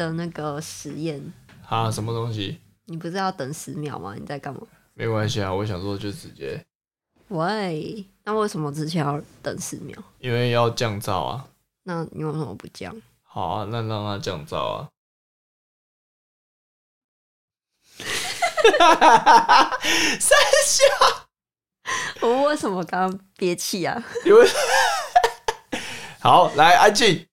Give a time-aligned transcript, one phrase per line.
[0.00, 1.20] 的那个实验，
[1.68, 2.58] 啊，什么东西？
[2.86, 4.14] 你不是要等十秒吗？
[4.18, 4.60] 你在干嘛？
[4.94, 6.64] 没关系啊，我想说就直接，
[7.28, 10.02] 喂，那为什么之前要等十秒？
[10.18, 11.46] 因为要降噪啊。
[11.82, 12.94] 那你为什么不降？
[13.22, 14.88] 好啊，那让它降噪啊。
[18.78, 19.78] 哈哈哈哈
[20.18, 20.84] 三笑，
[22.22, 24.02] 我为什么刚刚憋气啊？
[24.24, 24.48] 因为
[26.20, 27.26] 好，来安静。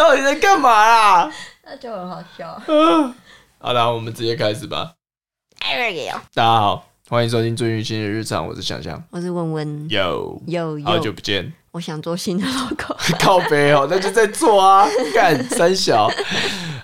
[0.00, 1.30] 到底在干嘛啦？
[1.62, 2.58] 那就很好笑。
[2.68, 3.14] 嗯，
[3.58, 4.94] 好了，我们直接开始吧。
[6.32, 9.04] 大家好，欢迎收听最新新的日常，我是想想。
[9.10, 16.10] 我是温温，有，有好久有，不见，我想做新的 logo， 靠背哦，那就在做啊， 干三小，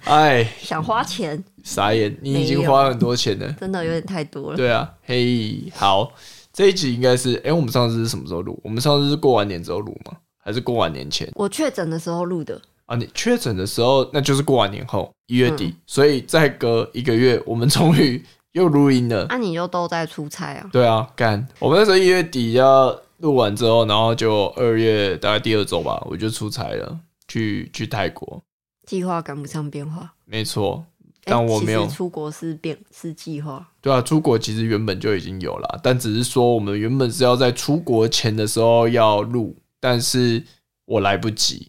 [0.04, 3.50] 哎，想花钱，傻眼，你已经花很多钱了。
[3.52, 4.56] 真的有点太多了。
[4.58, 6.12] 对啊，嘿，好，
[6.52, 8.60] 这一集应该是，哎、我们上次是什么时候录？
[8.62, 10.12] 我们上次是过完年之后录吗？
[10.44, 12.96] 还是过完年前我确诊的时候录的，啊？
[12.96, 19.26] 你确诊的时候，那就是过完年后一月底，嗯所以再隔一个月，我们 终于又录音了。
[19.28, 20.68] 那、啊你就都在出差啊？
[20.72, 26.98] 对啊，干，我们那时候一月底要录完之后，然后就二月大概第二周吧，我就出差了，
[27.28, 28.42] 去去泰国。
[28.86, 30.14] 计划赶不上变化。
[30.24, 30.84] 没错，
[31.24, 40.42] 但我没有出国是变是计划，对啊，出国其实原本就已经有了，但只是说我们原本是要在出国前的时候要录，但是
[40.84, 41.68] 我来不及，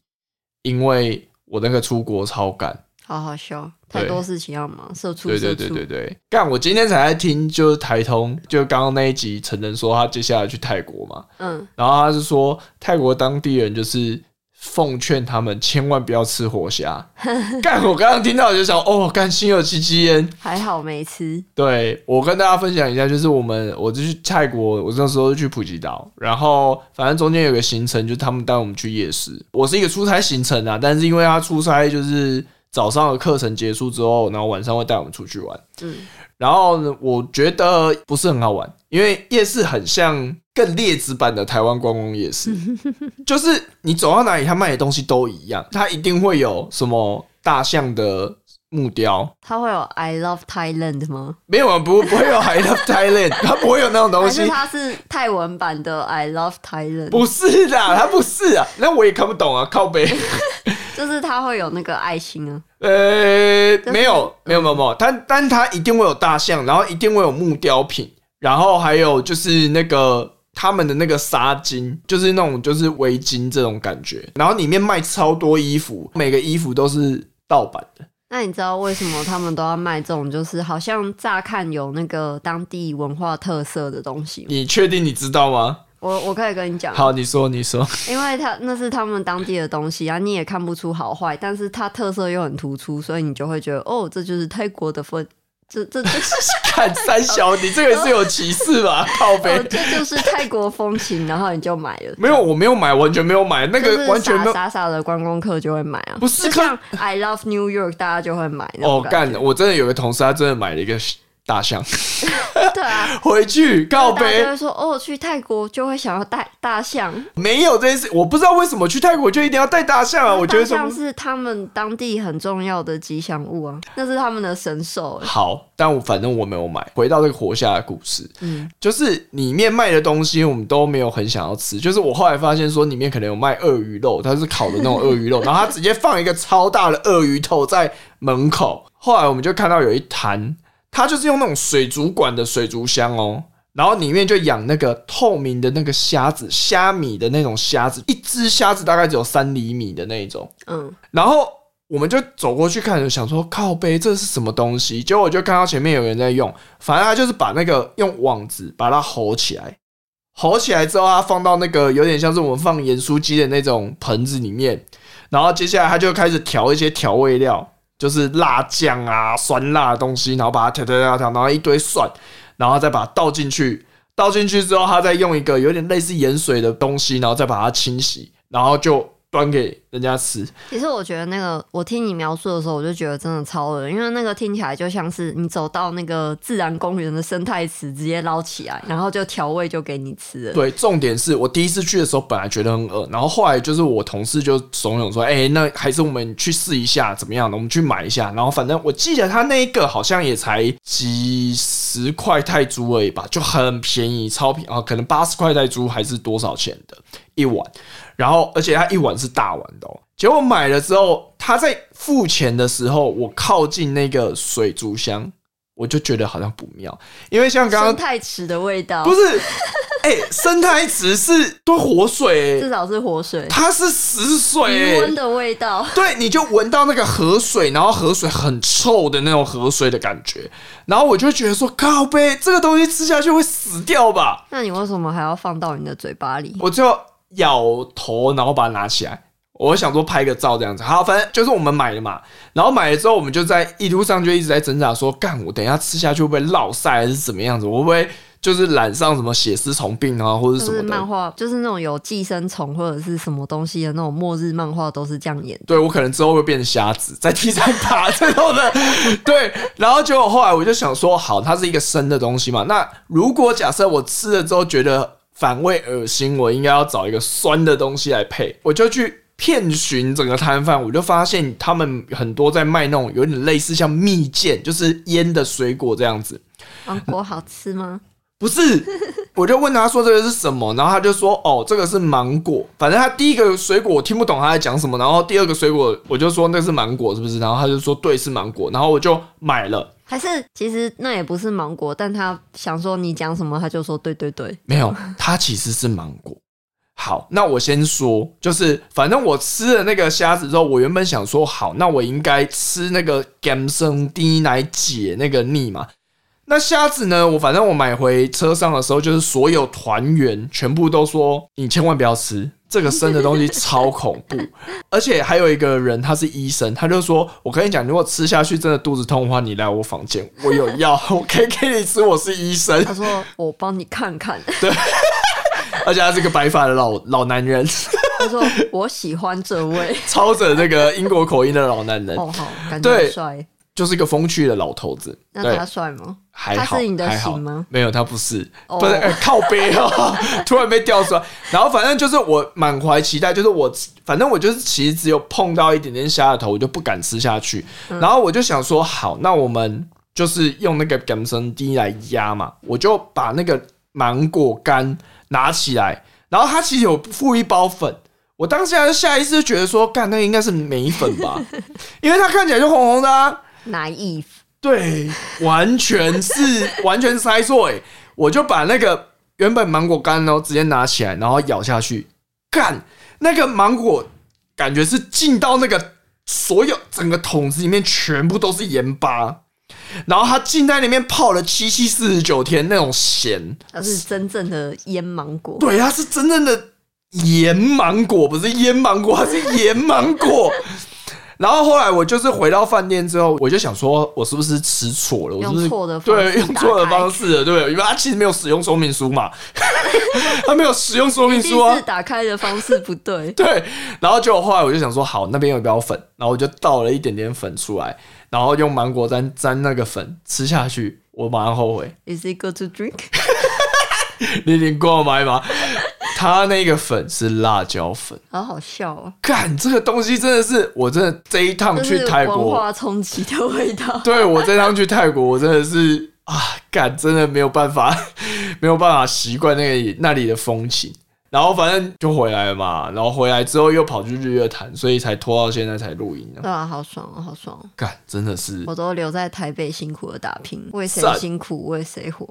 [0.67, 2.83] 因为我那个出国超赶。
[3.05, 5.39] 好好笑，太多事情要忙，社畜对。
[5.39, 6.49] 对对对对，干！
[6.49, 14.21] 我今天才在听，就是台通，就刚刚那一集，陈仁说他接下来去泰国嘛，嗯，然后他是说泰国当地人就是
[14.67, 17.03] 奉劝他们千万不要吃活虾。
[17.63, 17.83] 干！
[17.83, 20.29] 我刚刚听到我就想，哦，干心有戚戚焉。
[20.37, 21.43] 还好没吃。
[21.55, 29.31] 对我跟大家分享一下，就是我们我就去泰国，我那时候去普吉岛，然后反正中间有个行程，就是他们带我们去夜市。
[29.53, 35.59] 我是一个出差行程啊，但是因为他出差就是早上的课程结束之后，然后晚上会带我们出去玩。
[35.81, 35.95] 嗯，
[36.37, 42.51] 然后呢，我觉得不是很好玩，因为夜市很像更劣质版的台湾观光夜市，
[43.27, 48.33] 就是你走到哪里，他卖的东西都一样，它一定会有什么大象的
[48.69, 49.31] 木雕。
[49.39, 51.35] 他会有 I love Thailand 吗？
[51.45, 57.11] 没有啊，不不会有 I love Thailand， 他不会有那种东西还是，它是泰文版的 I love Thailand？
[57.11, 60.11] 不是的，他不是啊，那我也看不懂啊，靠背，
[60.97, 62.59] 就是它会有那个爱心啊。
[62.79, 70.29] 呃，是没有，没有，没有，没有，但但它一定会有大象，然后一定会有木雕品，然后还有就是那个
[70.59, 78.03] 他们的那个纱巾，就是那种就是围巾这种感觉，然后里面卖超多衣服，每个衣服都是盗版的。
[78.29, 84.47] 那你知道为什么他们都要卖这种，就是好像乍看有那个当地文化特色的东西？
[84.49, 85.77] 你确定你知道吗？
[85.99, 95.25] 我我可以跟你讲，好，你说，你说，因为他那是他们当地的东西啊，你也看不出好坏，但是它特色又很突出，所以你就会觉得哦，这就是泰国的风，
[95.69, 96.33] 这这这是
[96.71, 99.05] 看三小，你这个是有歧视吧？
[99.19, 99.61] 靠哦背。
[99.69, 102.15] 这就是泰国风情，然后你就买了。
[102.17, 104.53] 没有，我没有买，完全没有买，那个完全没有。
[104.53, 109.33] 傻傻傻的观光客就会买啊，不是就像 I love New York，大家就会买哦，干！
[109.41, 110.97] 我真的有个同事，他真的买了一个
[111.47, 111.81] 大象
[112.75, 120.35] 对啊， 回去告背大家就，会说哦，去泰国就会想要带大象，没有这件事，我不知道为什么去泰国就一定要带大象啊！
[120.35, 125.19] 我觉得大什么象是他们当地很重要的吉祥物啊，那是他们的神兽。
[125.23, 126.85] 好，但我反正我没有买。
[126.93, 131.79] 回到这个活下的故事，嗯，就是里面卖的东西我们都没有很想要吃。
[131.79, 138.85] 就是我后来发现说里面可能有卖鳄鱼肉，它是烤的那种鳄鱼肉， 然后它直接放一个超大的鳄鱼头在门口。
[138.99, 140.57] 后来我们就看到有一坛，
[140.97, 143.43] 它就是用那种水族馆的水族箱哦。
[143.73, 150.51] 然后里面就养那个透明的那个虾子，虾米的那种虾子，一只虾子大概只有三厘米的那种。
[150.65, 151.47] 嗯，然后
[151.87, 155.03] 我们就走过去看，想说靠背这是什么东西？
[155.03, 159.77] 结果我就看到前面有人在用，反正他就是把那个用网子把它吼起来，
[160.33, 164.83] 吼起来之后，他放到那个有点像是我们放盐酥鸡的那种盆子里面，
[165.29, 172.09] 然后接下来他就开始调一些调味料，就是辣酱啊、酸辣的东西，然后把它调调调调，然后一堆蒜，
[172.57, 173.85] 然后再把它倒进去。
[174.15, 180.47] 倒进去之后，他再用一个有点类似盐水的东西，然后再把它清洗，然后就端给人家吃。
[180.69, 190.53] 其实我觉得那个，我听你描述的时候，我就觉得真的超恶，因为那个听起来就像是你走到那个自然公园的生态池，直接捞起来，然后就调味就给你吃了。
[190.53, 197.57] 对，重点是我第一次去的时候，本来觉得很恶，然后后来就是我同事就怂恿说：“哎、那还是我们去试一下，怎么样的？
[197.57, 206.97] 我们去买一下。”然后反正我记得他那一个好像也才几十块泰铢而已吧，就很便宜，超便宜啊，可能八十块泰铢还是多少钱的
[207.37, 207.65] 一碗，
[208.17, 209.97] 然后而且它一碗是大碗的哦。
[210.17, 215.31] 结果买了之后，他在付钱的时候，我靠近那个水族箱，
[215.75, 216.99] 我就觉得好像不妙，
[217.29, 219.39] 因为像刚生刚态池的味道，不是，
[220.01, 225.85] 哎、生态池是都活水、欸，至少是活水，它是死水、欸余温，的味道。
[225.93, 230.49] 对，你就闻到那个河水，然后河水很臭的那种河水的感觉，
[230.87, 234.47] 然后我就觉得说，靠背这个东西吃下去会死掉吧？
[234.49, 236.55] 那你为什么还要放到你的嘴巴里？
[236.59, 236.97] 我就
[237.35, 239.23] 咬头，然后把它拿起来。
[239.53, 242.21] 我想说拍个照这样子，好，反正就是我们买的嘛。
[242.53, 247.65] 然后买了之后，我们就在一路上就一直在挣扎说，干我等一下吃下去会不会落晒还是怎么样子？
[247.65, 248.07] 我会不会
[248.39, 250.83] 就是染上什么血丝虫病啊，或者是什么的？
[250.83, 255.65] 漫画，就是那种有寄生虫或者是什么东西的那种末日漫画，都是这样演的。
[255.65, 258.71] 对我可能之后会变成瞎子，在地上爬这种的。
[259.25, 262.63] 对，然后结果后来我就想说，好，它是一个生的东西嘛。
[262.67, 269.23] 那如果假设我吃了之后觉得反胃恶心，我应该要找一个酸的东西来配，我就去。
[269.39, 276.41] 遍寻整个摊贩，我就发现他们很多在卖那种有点类似像蜜饯，就是腌的水果这样子。
[276.87, 278.01] 芒果好吃吗？
[278.39, 278.83] 不是，
[279.35, 282.65] 我就问他说这个是什么，然后他就说哦，这个是芒果。
[282.79, 287.37] 反正他第一个水果我听不懂他在讲什么，然后第二个水果我就说那是芒果是不是？
[287.37, 289.87] 然后他就说对是芒果，然后我就买了。
[290.09, 294.57] 还是其实那也不是芒果，但他想说你讲什么，他就说对对对。
[294.63, 296.35] 没有，他其实是芒果。
[296.95, 305.87] 好，那我先说，就是反正我吃了那个虾子之后，我原本想说，好，那我应该吃那个甘生低来解那个腻嘛。
[306.45, 307.27] 那虾子呢？
[307.27, 314.37] 我反正我买回车上的时候，就是所有团员全部都说你千万不要吃这个生的东西， 超恐怖。
[314.89, 322.01] 而且还有一个人他是医生，他就说：“我跟你讲，如果吃下去真的肚子痛的话，你来我房间，我有药， 我可以给你吃。
[322.01, 324.39] 我是医生，他说我帮你看看。
[324.59, 324.69] 对
[325.85, 327.65] 而且他是个白发的老老男人，
[328.19, 329.95] 他说我喜欢这位。
[330.05, 333.45] 操着那个英国口音的老男人，哦，好，感觉帅。
[333.73, 335.17] 就是一个风趣的老头子。
[335.31, 336.17] 那他，帅吗？
[336.39, 337.65] 还是你的还好型吗？
[337.67, 341.21] 没有，他不是，哦不是、哎靠背哦， 突然被调出来。
[341.49, 343.71] 然后反正就是我满怀期待，就是我
[344.05, 347.65] 反正我就是其实只有碰到一点点虾的头，我就不敢吃下去。
[347.89, 353.59] 嗯然后我就想说，好，那我们就是用那个甘生滴来压嘛，我就把那个
[353.93, 354.95] 芒果干
[355.29, 357.95] 拿起来，然后它其实有附一包粉。
[358.35, 361.41] 我当下下意识觉得说，干那个应该是梅粉吧，
[362.01, 363.41] 因为它看起来就红红的啊。
[363.67, 364.23] naive，
[364.59, 365.09] 对，
[365.41, 367.81] 完全是完全猜错哎！
[368.15, 372.07] 我就把那个原本芒果干哦，直接拿起来，然后咬下去，
[372.49, 372.83] 干
[373.19, 374.07] 那个芒果，
[374.55, 375.93] 感觉是进到那个
[376.25, 379.41] 所有整个桶子里面，全部都是盐巴，
[380.07, 385.57] 然后它浸在里面泡了七七四十九天，那种咸，它是真正的腌芒果。
[385.59, 386.69] 对，它是真正的
[387.11, 390.51] 盐芒果，不是腌芒果，它是盐芒果。
[391.37, 395.35] 然后后来我就是回到饭店之后，我就想说，我是不是吃错了？
[395.35, 397.45] 我是不是用错的方式对用错的方式了？
[397.45, 399.31] 对，因为他其实没有使用说明书嘛，
[400.45, 401.81] 他没有使用说明第书啊一次。
[401.83, 403.63] 打开的方式不对， 对，
[403.99, 407.95] 然后结果后来我就想说，好，那边有一包粉，然后我就倒了一点点粉出来，
[408.29, 411.93] 然后用芒果沾沾那个粉吃下去，我马上后悔。
[412.05, 412.93] Is it good to drink？
[414.45, 415.43] 你你跟我买吗？
[416.17, 418.19] 它那个粉是辣椒粉。
[418.31, 423.85] 好好笑哦，干这个东西真的是，我真的这一趟去泰国，文化冲击的味道。
[424.03, 426.35] 对我这趟去泰国，我真的是啊，
[426.71, 427.95] 干真的没有办法，
[428.59, 430.91] 没有办法习惯那个那里的风情。
[431.29, 436.39] 然后反正就回来了嘛，然后回来之后又跑去日月潭，所以才拖到现在才录音呢。
[436.41, 437.69] 对啊，好爽哦，好爽哦！
[437.75, 442.27] 干真的是我都留在台北辛苦的打拼，为谁辛苦为谁活。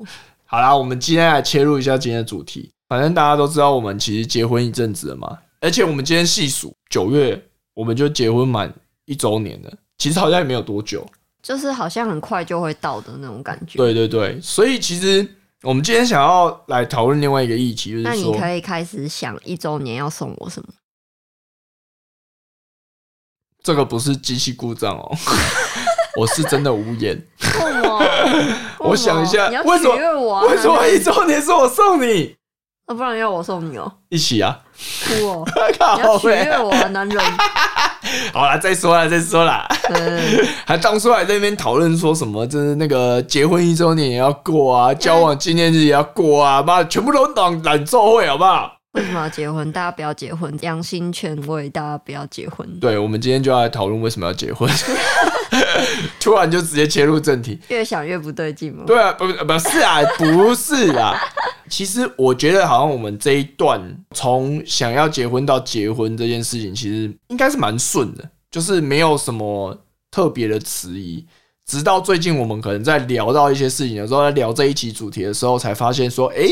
[0.47, 2.71] 好啦，我们今天来切入一下今天的主题。
[2.89, 7.43] 反正大家都知道，我们其实结婚一阵子了嘛，而且我们今天细数九月，
[7.75, 8.73] 我们就结婚满
[9.07, 9.73] 一周年了。
[9.99, 11.05] 其实好像也没有多久，
[11.43, 13.77] 就是好像很快就会到的那种感觉。
[13.77, 15.27] 对对对，所以其实
[15.63, 20.69] 我们今天想要来讨论另外一个议题，就是那你，可以开始想一周年要送我什么？
[23.65, 25.17] 这个不是机器故障哦，
[26.21, 27.21] 我是真的无言。
[28.79, 28.95] 我？
[28.95, 30.47] 想一下为什么？
[30.47, 32.36] 为什么一周年是我送你？
[32.89, 33.93] 那不然要我送你哦？
[34.09, 34.57] 一起啊！
[35.09, 35.45] 哭哦！
[35.97, 37.25] 你要取悦我啊，男人。
[38.33, 39.67] 好啦，再说了，再说啦。
[39.89, 48.73] 对， 还当初还在那边讨论说什么，就是那个结婚一周年也要过啊，交往纪念日也要过啊，妈的，全部都懒懒做会，好不好？
[48.93, 49.71] 为什么要结婚？
[49.73, 52.67] 大家不要结婚，良心劝慰大家不要结婚。
[52.81, 54.71] 对，我们今天就要来讨论为什么要结婚。
[56.19, 57.59] 突然就直接切入正题。
[57.69, 58.85] 越想越不对劲嘛。
[58.87, 61.15] 对啊，不不不是啊，不是啊。
[61.69, 63.81] 其实我觉得好像我们这一段
[64.13, 69.77] 从想要结婚到结婚这件事情，其实应该是蛮顺的，就是没有什么
[70.11, 71.25] 特别的迟疑。
[71.67, 76.47] 直到最近，我们可能在聊到一些事情的时候，在聊这一期主题的时候，才发现说，哎，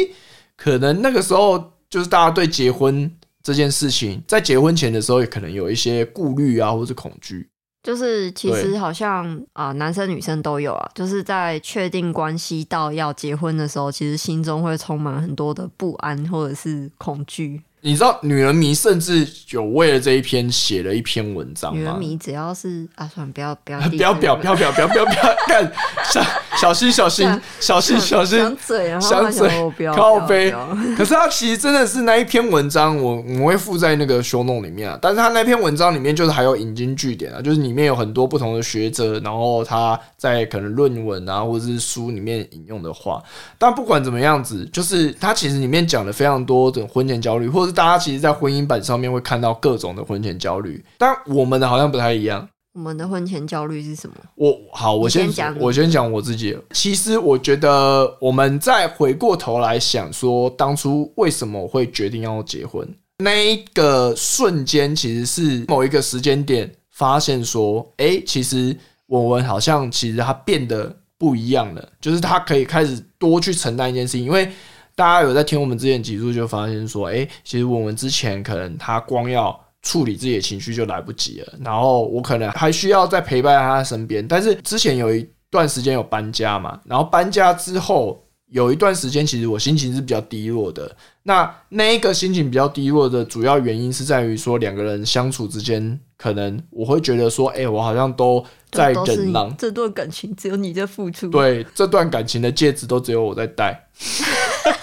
[0.56, 3.08] 可能那个时候就是大家对结婚
[3.42, 7.48] 这件事情，在结婚前的时候，也可能有一些顾虑啊，或者恐惧。
[7.84, 17.62] 就是其实好像啊，男生女生都有啊，就是在确定关系到要结婚的时候，其实心中会充满很多的不安或者是恐惧。
[17.86, 21.78] 你知道女人迷甚至有为了这一篇写了一篇文章吗？
[21.78, 25.70] 女人迷只要是啊，算了，不要不要不要表不要表不要不要不要干
[26.10, 26.24] 小
[26.58, 27.28] 小心小心
[27.60, 29.50] 小心小心想嘴然后想嘴
[29.94, 30.50] 靠背。
[30.96, 34.98] 可是他其实真的是那一篇文章，我我会附在那个修弄里面啊。
[35.02, 43.22] 但是他那篇文章里面就是还有引经据典啊，就是里面有很多不同的学者，然后他在可能论文啊或者是书里面引用的话。
[43.58, 47.73] 但不管怎么样子，就是他其实里面讲了非常多的婚前焦虑，或者。
[47.74, 52.48] 大家其实，在婚姻版上面会看到各种的婚前焦虑，但我们的好像不太一样。
[52.72, 54.16] 我们的婚前焦虑是什么？
[54.34, 56.58] 我好，我先讲，我先讲我自己。
[56.72, 62.88] 其实，我觉得我们再回过头来想，说当初为什么会决定要结婚，
[63.18, 68.76] 那一个瞬间，其实是某一个时间点，发现说，哎，其实
[69.06, 74.50] 我们好像其实他变得不一样了，就是他可以开始多去承担一件事情，因为。
[74.96, 84.26] 大家有在听我们之前几集，就发现说，哎，其实我们之前可能他光要处理自己的情绪就来不及了，然后我可能还需要再陪伴在他身边。
[84.26, 90.96] 但是之前有一段时间有搬家嘛，然后搬家之后有一段时间，其实我心情是比较低落的。
[91.24, 103.88] 那那一个心情比较低落的主要原因是在于说，两个人相处之间，可能我会觉得说，哎，我好像都在忍让，这段感情只有你在付出，对，这段感情的戒指都只有我在戴。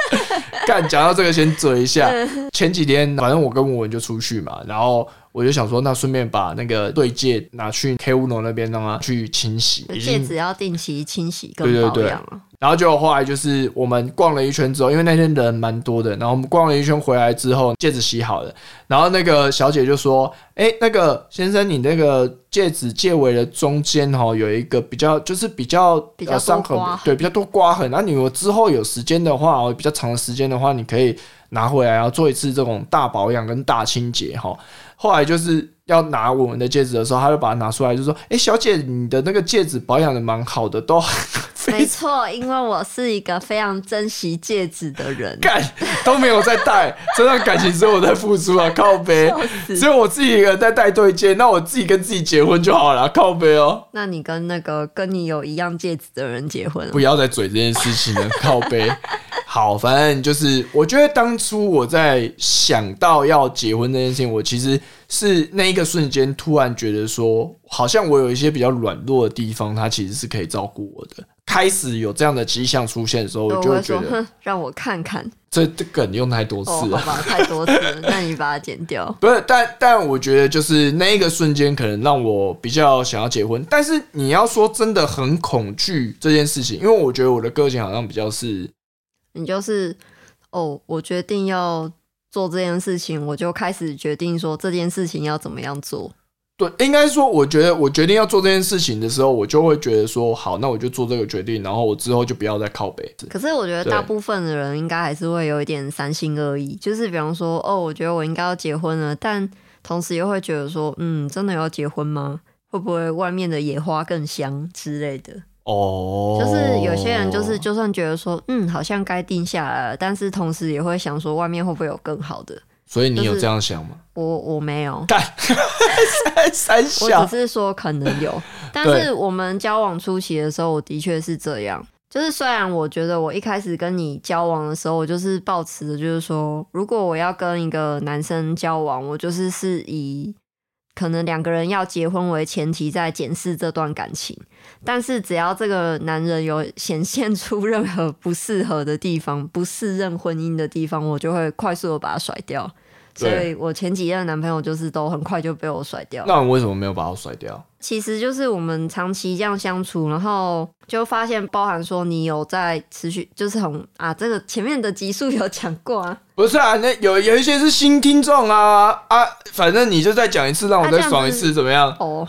[0.71, 2.09] 干，讲到这个先嘴一下。
[2.55, 9.85] 前几天反正我跟文文就出去嘛，然后我就想说，那顺便把那个对戒拿去 K 乌龙那边让他去清洗。
[9.99, 12.41] 戒指要定期清洗跟保养啊。
[12.59, 18.53] 然后就后来就是我们逛了一圈之后，因为那天人蛮多的，然后我们逛了一圈回来之后，戒指洗好了，
[18.85, 27.89] 然后那个小姐就说：“哎，那个先生，你那个戒指戒尾的中间哈有一个比较，就是比较比较伤痕，对，比较多刮痕。
[27.89, 31.17] 那你如果之后有时间的话，比较长的时间的话，你可以
[31.51, 34.53] 拿回来，要做一次这种大保养跟大清洁哈。
[34.95, 41.01] 后来就是要拿我们的戒指的时候，他就把它拿出来，就说：哎，小姐，你的那个戒指保养的蛮好的，都。”
[41.67, 45.61] 没错，因为我是一个非常珍惜戒指的人，干
[46.03, 49.31] 都没有在戴，这段感情只有我在付出啊，靠背，
[49.67, 53.87] 只有我自己一个人在戴对戒，那我自己跟自己结婚就好了，靠背哦。
[53.91, 58.91] 那你跟那个跟你有一样戒指的人结婚，不要再嘴这件事情了，靠背。
[59.45, 71.23] 好，反正就是，我觉得当初我在想到要结婚这件事情，我其实是那一个瞬间突然觉得说，好像我有一些比较软弱的地方，他其实是可以照顾我的。
[71.51, 75.29] 开始有这样的迹象出现的时候，我就会觉得让我看看。
[75.49, 79.11] 这这梗用太多次了，好吧，太多次了，那你把它剪掉。
[79.19, 83.61] 不是，但但我觉得就是那一个瞬间，可能让我比较想要结婚。
[83.69, 88.69] 但是你要说真的很恐惧这件事情，因为我觉得我的个性好像比较是，
[89.33, 89.93] 你就是
[90.51, 91.91] 哦，我决定要
[92.31, 96.09] 做这件事情，我就开始决定说这件事情要怎么样做。
[96.69, 103.15] 对，应该说，我觉得我决定要做这件事情的时候，我就会觉得说，好，那我就做这个决定，然后我之后就不要再靠北。
[103.27, 109.49] 可是我觉得大部分的人应该还是会有一点三心二意，就是比方说，哦，我觉得我应该要结婚了，但
[109.81, 112.41] 同时又会觉得说，嗯，真的要结婚吗？
[112.69, 115.33] 会不会外面的野花更香之类的？
[115.63, 122.55] 哦，就是有些人就是就算觉得说，嗯，好像该定下来了，但是同时也会想说，外面会不会有更好的？
[122.91, 123.91] 所以你有这样想吗？
[124.15, 125.17] 我我没有，干
[126.51, 128.43] 三小，我只是说可能有，
[128.73, 131.81] 但是我们交往初期的时候，我的确是这样。
[132.09, 140.35] 就是虽然我觉得我一开始跟你交往的时候，我就是抱持的，就是说，如果我要跟一个男生交往，我就是是以
[140.93, 144.37] 可能两个人要结婚为前提，在检视这段感情。
[144.83, 152.69] 但是只要这个男人有显现出任何不适合的地方、不适任婚姻的地方，我就会快速的把他甩掉。
[153.15, 156.23] 所以我前几任男朋友就是都很快就被我甩掉。
[156.27, 157.63] 那你为什么没有把我甩掉？
[157.79, 166.15] 其实就是我们长期这样相处，然后就发现，包含说你有在持续，就是很啊，这个前面的集数有讲过啊。
[166.35, 171.89] 不是啊，那有有一些是新听众啊啊，反正你就再讲一次，让我再爽一次，怎么样？
[171.99, 172.27] 哦，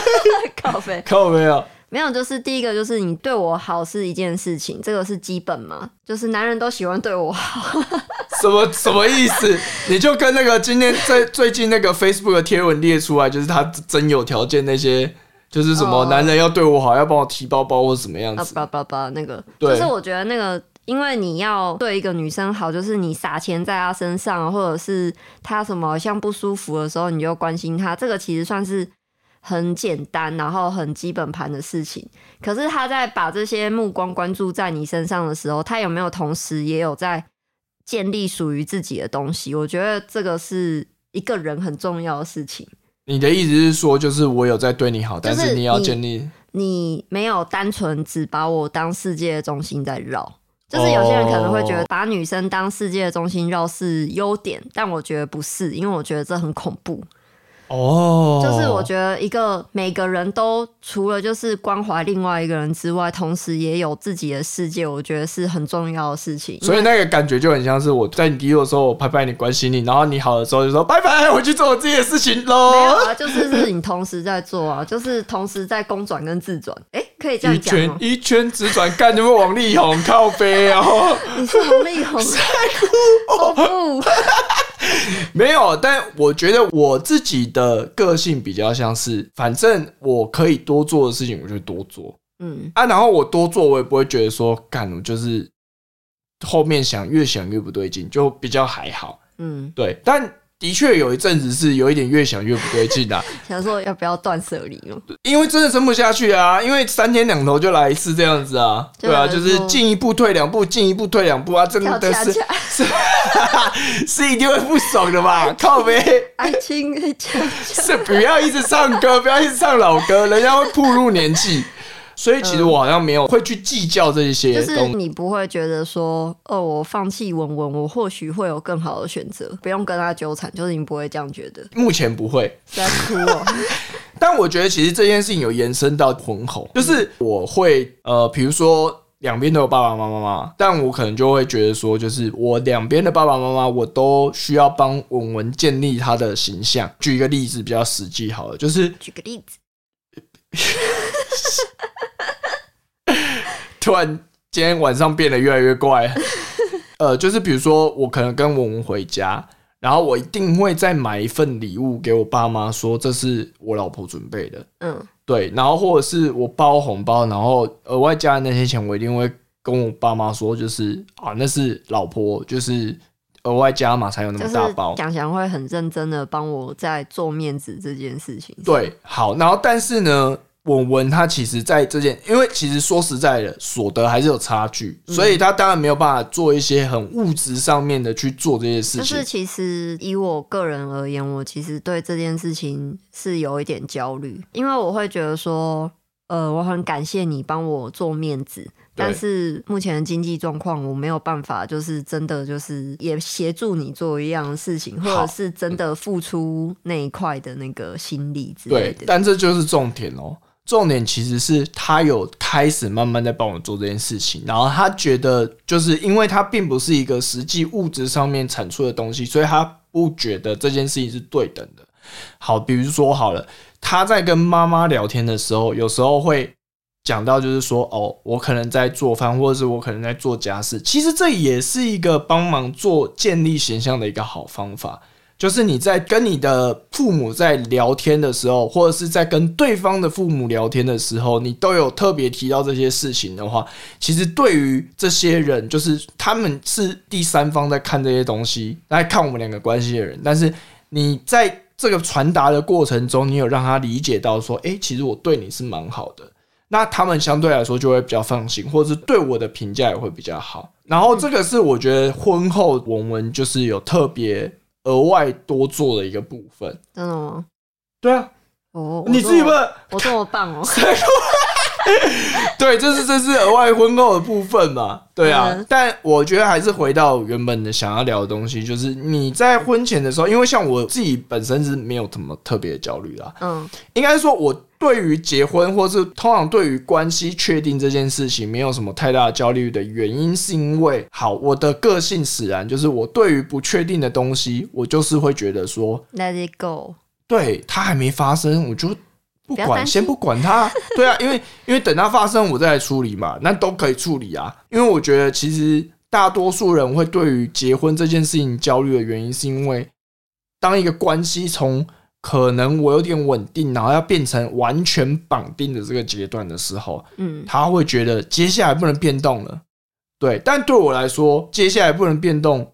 [0.62, 1.62] 靠背 靠背啊。
[1.94, 7.80] 没有，就是第一个就是你对我好是一件事情，这个是基本嘛，就是男人都喜欢对我好。
[8.42, 9.56] 什么什么意思？
[9.88, 15.14] 你就跟那个今天在最近那个 Facebook 的贴文列出来，就是他真有条件那些，
[15.48, 18.52] 就是什么男人要对我好，要帮我提包包或什么样子。
[18.52, 28.84] 叭叭叭那个，就是我觉得那个，因为你要对一个女生好，就是你撒钱在她身上，或者是她什么像不舒服的时候，你就关心她，这个其实算是。
[29.46, 32.08] 很简单，然后很基本盘的事情。
[32.40, 37.22] 可是他在把这些目光关注在你身上的时候，他有没有同时也有在
[37.84, 39.54] 建立属于自己的东西？
[39.54, 42.66] 我觉得这个是一个人很重要的事情。
[43.04, 50.40] 你的意思是说，就是我有在对你好，但是你要建立，你没有单纯只把我当世界的中心在绕。
[50.66, 57.04] 就是有些人可能会觉得把女生当世界的中心绕是优点，但我觉得不是，因为我觉得这很恐怖。
[57.68, 66.58] 哦，就是我觉得一个每个人都除了就是关怀另外一个人之外，同时也有自己的世界，我觉得是很重要的事情。
[66.60, 72.72] 所以那个感觉就很像是我在你低落的时候，我拍拍你关心你，然后你好的时候就说拜拜，我去做我自己的事情喽。
[72.72, 76.76] 没有啊，就是是你同时在做啊，就是同时在公转跟自转。
[76.92, 80.84] 哎，可以这样讲一圈一圈直转，干有没有王力宏靠背啊？
[81.36, 82.22] 你是王力宏？
[83.56, 84.02] 不。
[85.34, 92.18] 没有，但我觉得我自己的个性比较像是，反正我可以多做的事情，我就多做。
[92.38, 95.50] 嗯啊，然后我多做，我也不会觉得说干，我就是
[96.46, 99.20] 后面想越想越不对劲，就比较还好。
[99.38, 100.32] 嗯，对，但。
[100.64, 104.96] 的确有一阵子是有一点越想越不对劲的， 想说要不要断舍离哦？
[105.22, 106.58] 因为真的撑不下去啊！
[106.62, 112.32] 因为三天两头就来一次这样子啊，对啊，就是进一步退两步，进一步退两步啊，真的是
[112.72, 112.86] 是
[114.06, 115.54] 是一定会不爽的吧？
[115.60, 116.02] 靠呗，
[116.36, 116.94] 爱情
[117.62, 121.62] 是不要一直唱歌，不要一直唱老歌，人家会步入年纪。
[122.16, 131.66] 所以其实我好像没有会去计较这些，就是你不会觉得说，哦，我放弃文文，我或许会有更好的选择，不用跟他纠缠，就是你不会这样觉得。
[131.74, 133.44] 目前不会在哭哦。
[134.18, 146.90] 但我觉得其实这件事情有延伸到婚后，就是我会呃，比如说两边都有爸爸妈妈嘛，但我可能就会觉得说，就是我两边的爸爸妈妈，我都需要帮文文建立他的形象。
[147.00, 149.58] 举一个例子比较实际好了，就是举个例子。
[153.84, 154.18] 突然
[154.50, 156.10] 今天晚上变得越来越怪，
[156.96, 159.46] 呃，就是比如说我可能跟文文回家，
[159.78, 169.30] 然后我一定会再买一份礼物给我爸妈，说这是我老婆准备的，嗯，对，然后或者是我包红包，然后额外加的那些钱，我一定会
[169.62, 172.98] 跟我爸妈说，就是啊，那是老婆，就是
[173.42, 174.96] 额外加嘛，才有那么大包。
[174.96, 178.56] 想想会很认真的帮我在做面子这件事情。
[178.64, 180.38] 对，好，然后但是呢。
[180.64, 189.00] 文文他其实，在这件，因为其实说实在的，所得还是有差距，所以他当然没有办法做一些很物质上面的去做这些事情。
[189.00, 195.90] 就是其实以我个人而言，我其实对这件事情是有一点焦虑，因为我会觉得说，
[196.28, 209.04] 呃，我很感谢你帮我做面子，但是目前的经济状况，我没有办法，就是真的就是也协助你做一样的事情，或者是真的付出那一块的那个心力之类的。
[209.06, 210.34] 但这就是重点哦。
[210.66, 221.82] 重点其实是他有开始慢慢在帮我做这件事情，然后他觉得就是因为他并不是一个实际物质上面产出的东西，所以他不觉得这件事情是对等的。
[222.38, 223.46] 好，比如说好了，
[223.80, 226.54] 他在跟妈妈聊天的时候，有时候会
[227.02, 235.02] 讲到就是说，哦，我可能在做饭，或者是我可能在做家事，其实这也是一个帮忙做建立形象的一个好方法。
[235.36, 243.66] 就是你在跟你的父母在聊天的时候，或者是在跟对方的父母聊天的时候，你都有特别提到这些事情的话，
[243.98, 250.18] 其实对于这些人，就是他们是第三方在看这些东西，来看我们两个关系的人。
[250.22, 250.54] 但是
[250.88, 256.24] 你在这个传达的过程中，你有让他理解到说，诶，其实我对你是蛮好的，
[256.68, 260.72] 那他们相对来说就会比较放心，或者是对我的评价也会比较好。
[260.84, 264.50] 然后这个是我觉得婚后文文就是有特别。
[264.84, 267.44] 额外多做的一个部分，真的吗？
[268.00, 268.30] 对啊，
[268.72, 270.62] 哦，你自己问，我这么棒哦，
[272.58, 275.00] 对，这是这是额外婚后的部分嘛？
[275.14, 284.64] 对啊，但我觉得还是回到原本的想要聊的东西，就是你在婚前的时候，因为像我自己本身是没有什么特别的焦虑啦，嗯，应该说我。
[284.76, 296.96] 对于结婚，或是通常对于关系确定这件事情，没有什么太大的焦虑的原因，是因为好，我的个性使然，就是我对于不确定的东西，我就是会觉得说，Let it go。
[297.26, 298.94] 对，它还没发生，我就
[299.46, 300.70] 不管，先不管它。
[300.96, 304.54] 对啊，因为因为等它发生，我再来处理嘛，那都可以处理啊。
[304.70, 309.86] 因为我觉得，其实大多数人会对于结婚这件事情焦虑的原因，是因为
[310.60, 311.86] 当一个关系从
[312.22, 319.60] 可能我有点稳定，然后要变成完全绑定的这个阶段的时候，嗯，他会觉得接下来不能变动了。
[320.18, 322.66] 对，但对我来说，接下来不能变动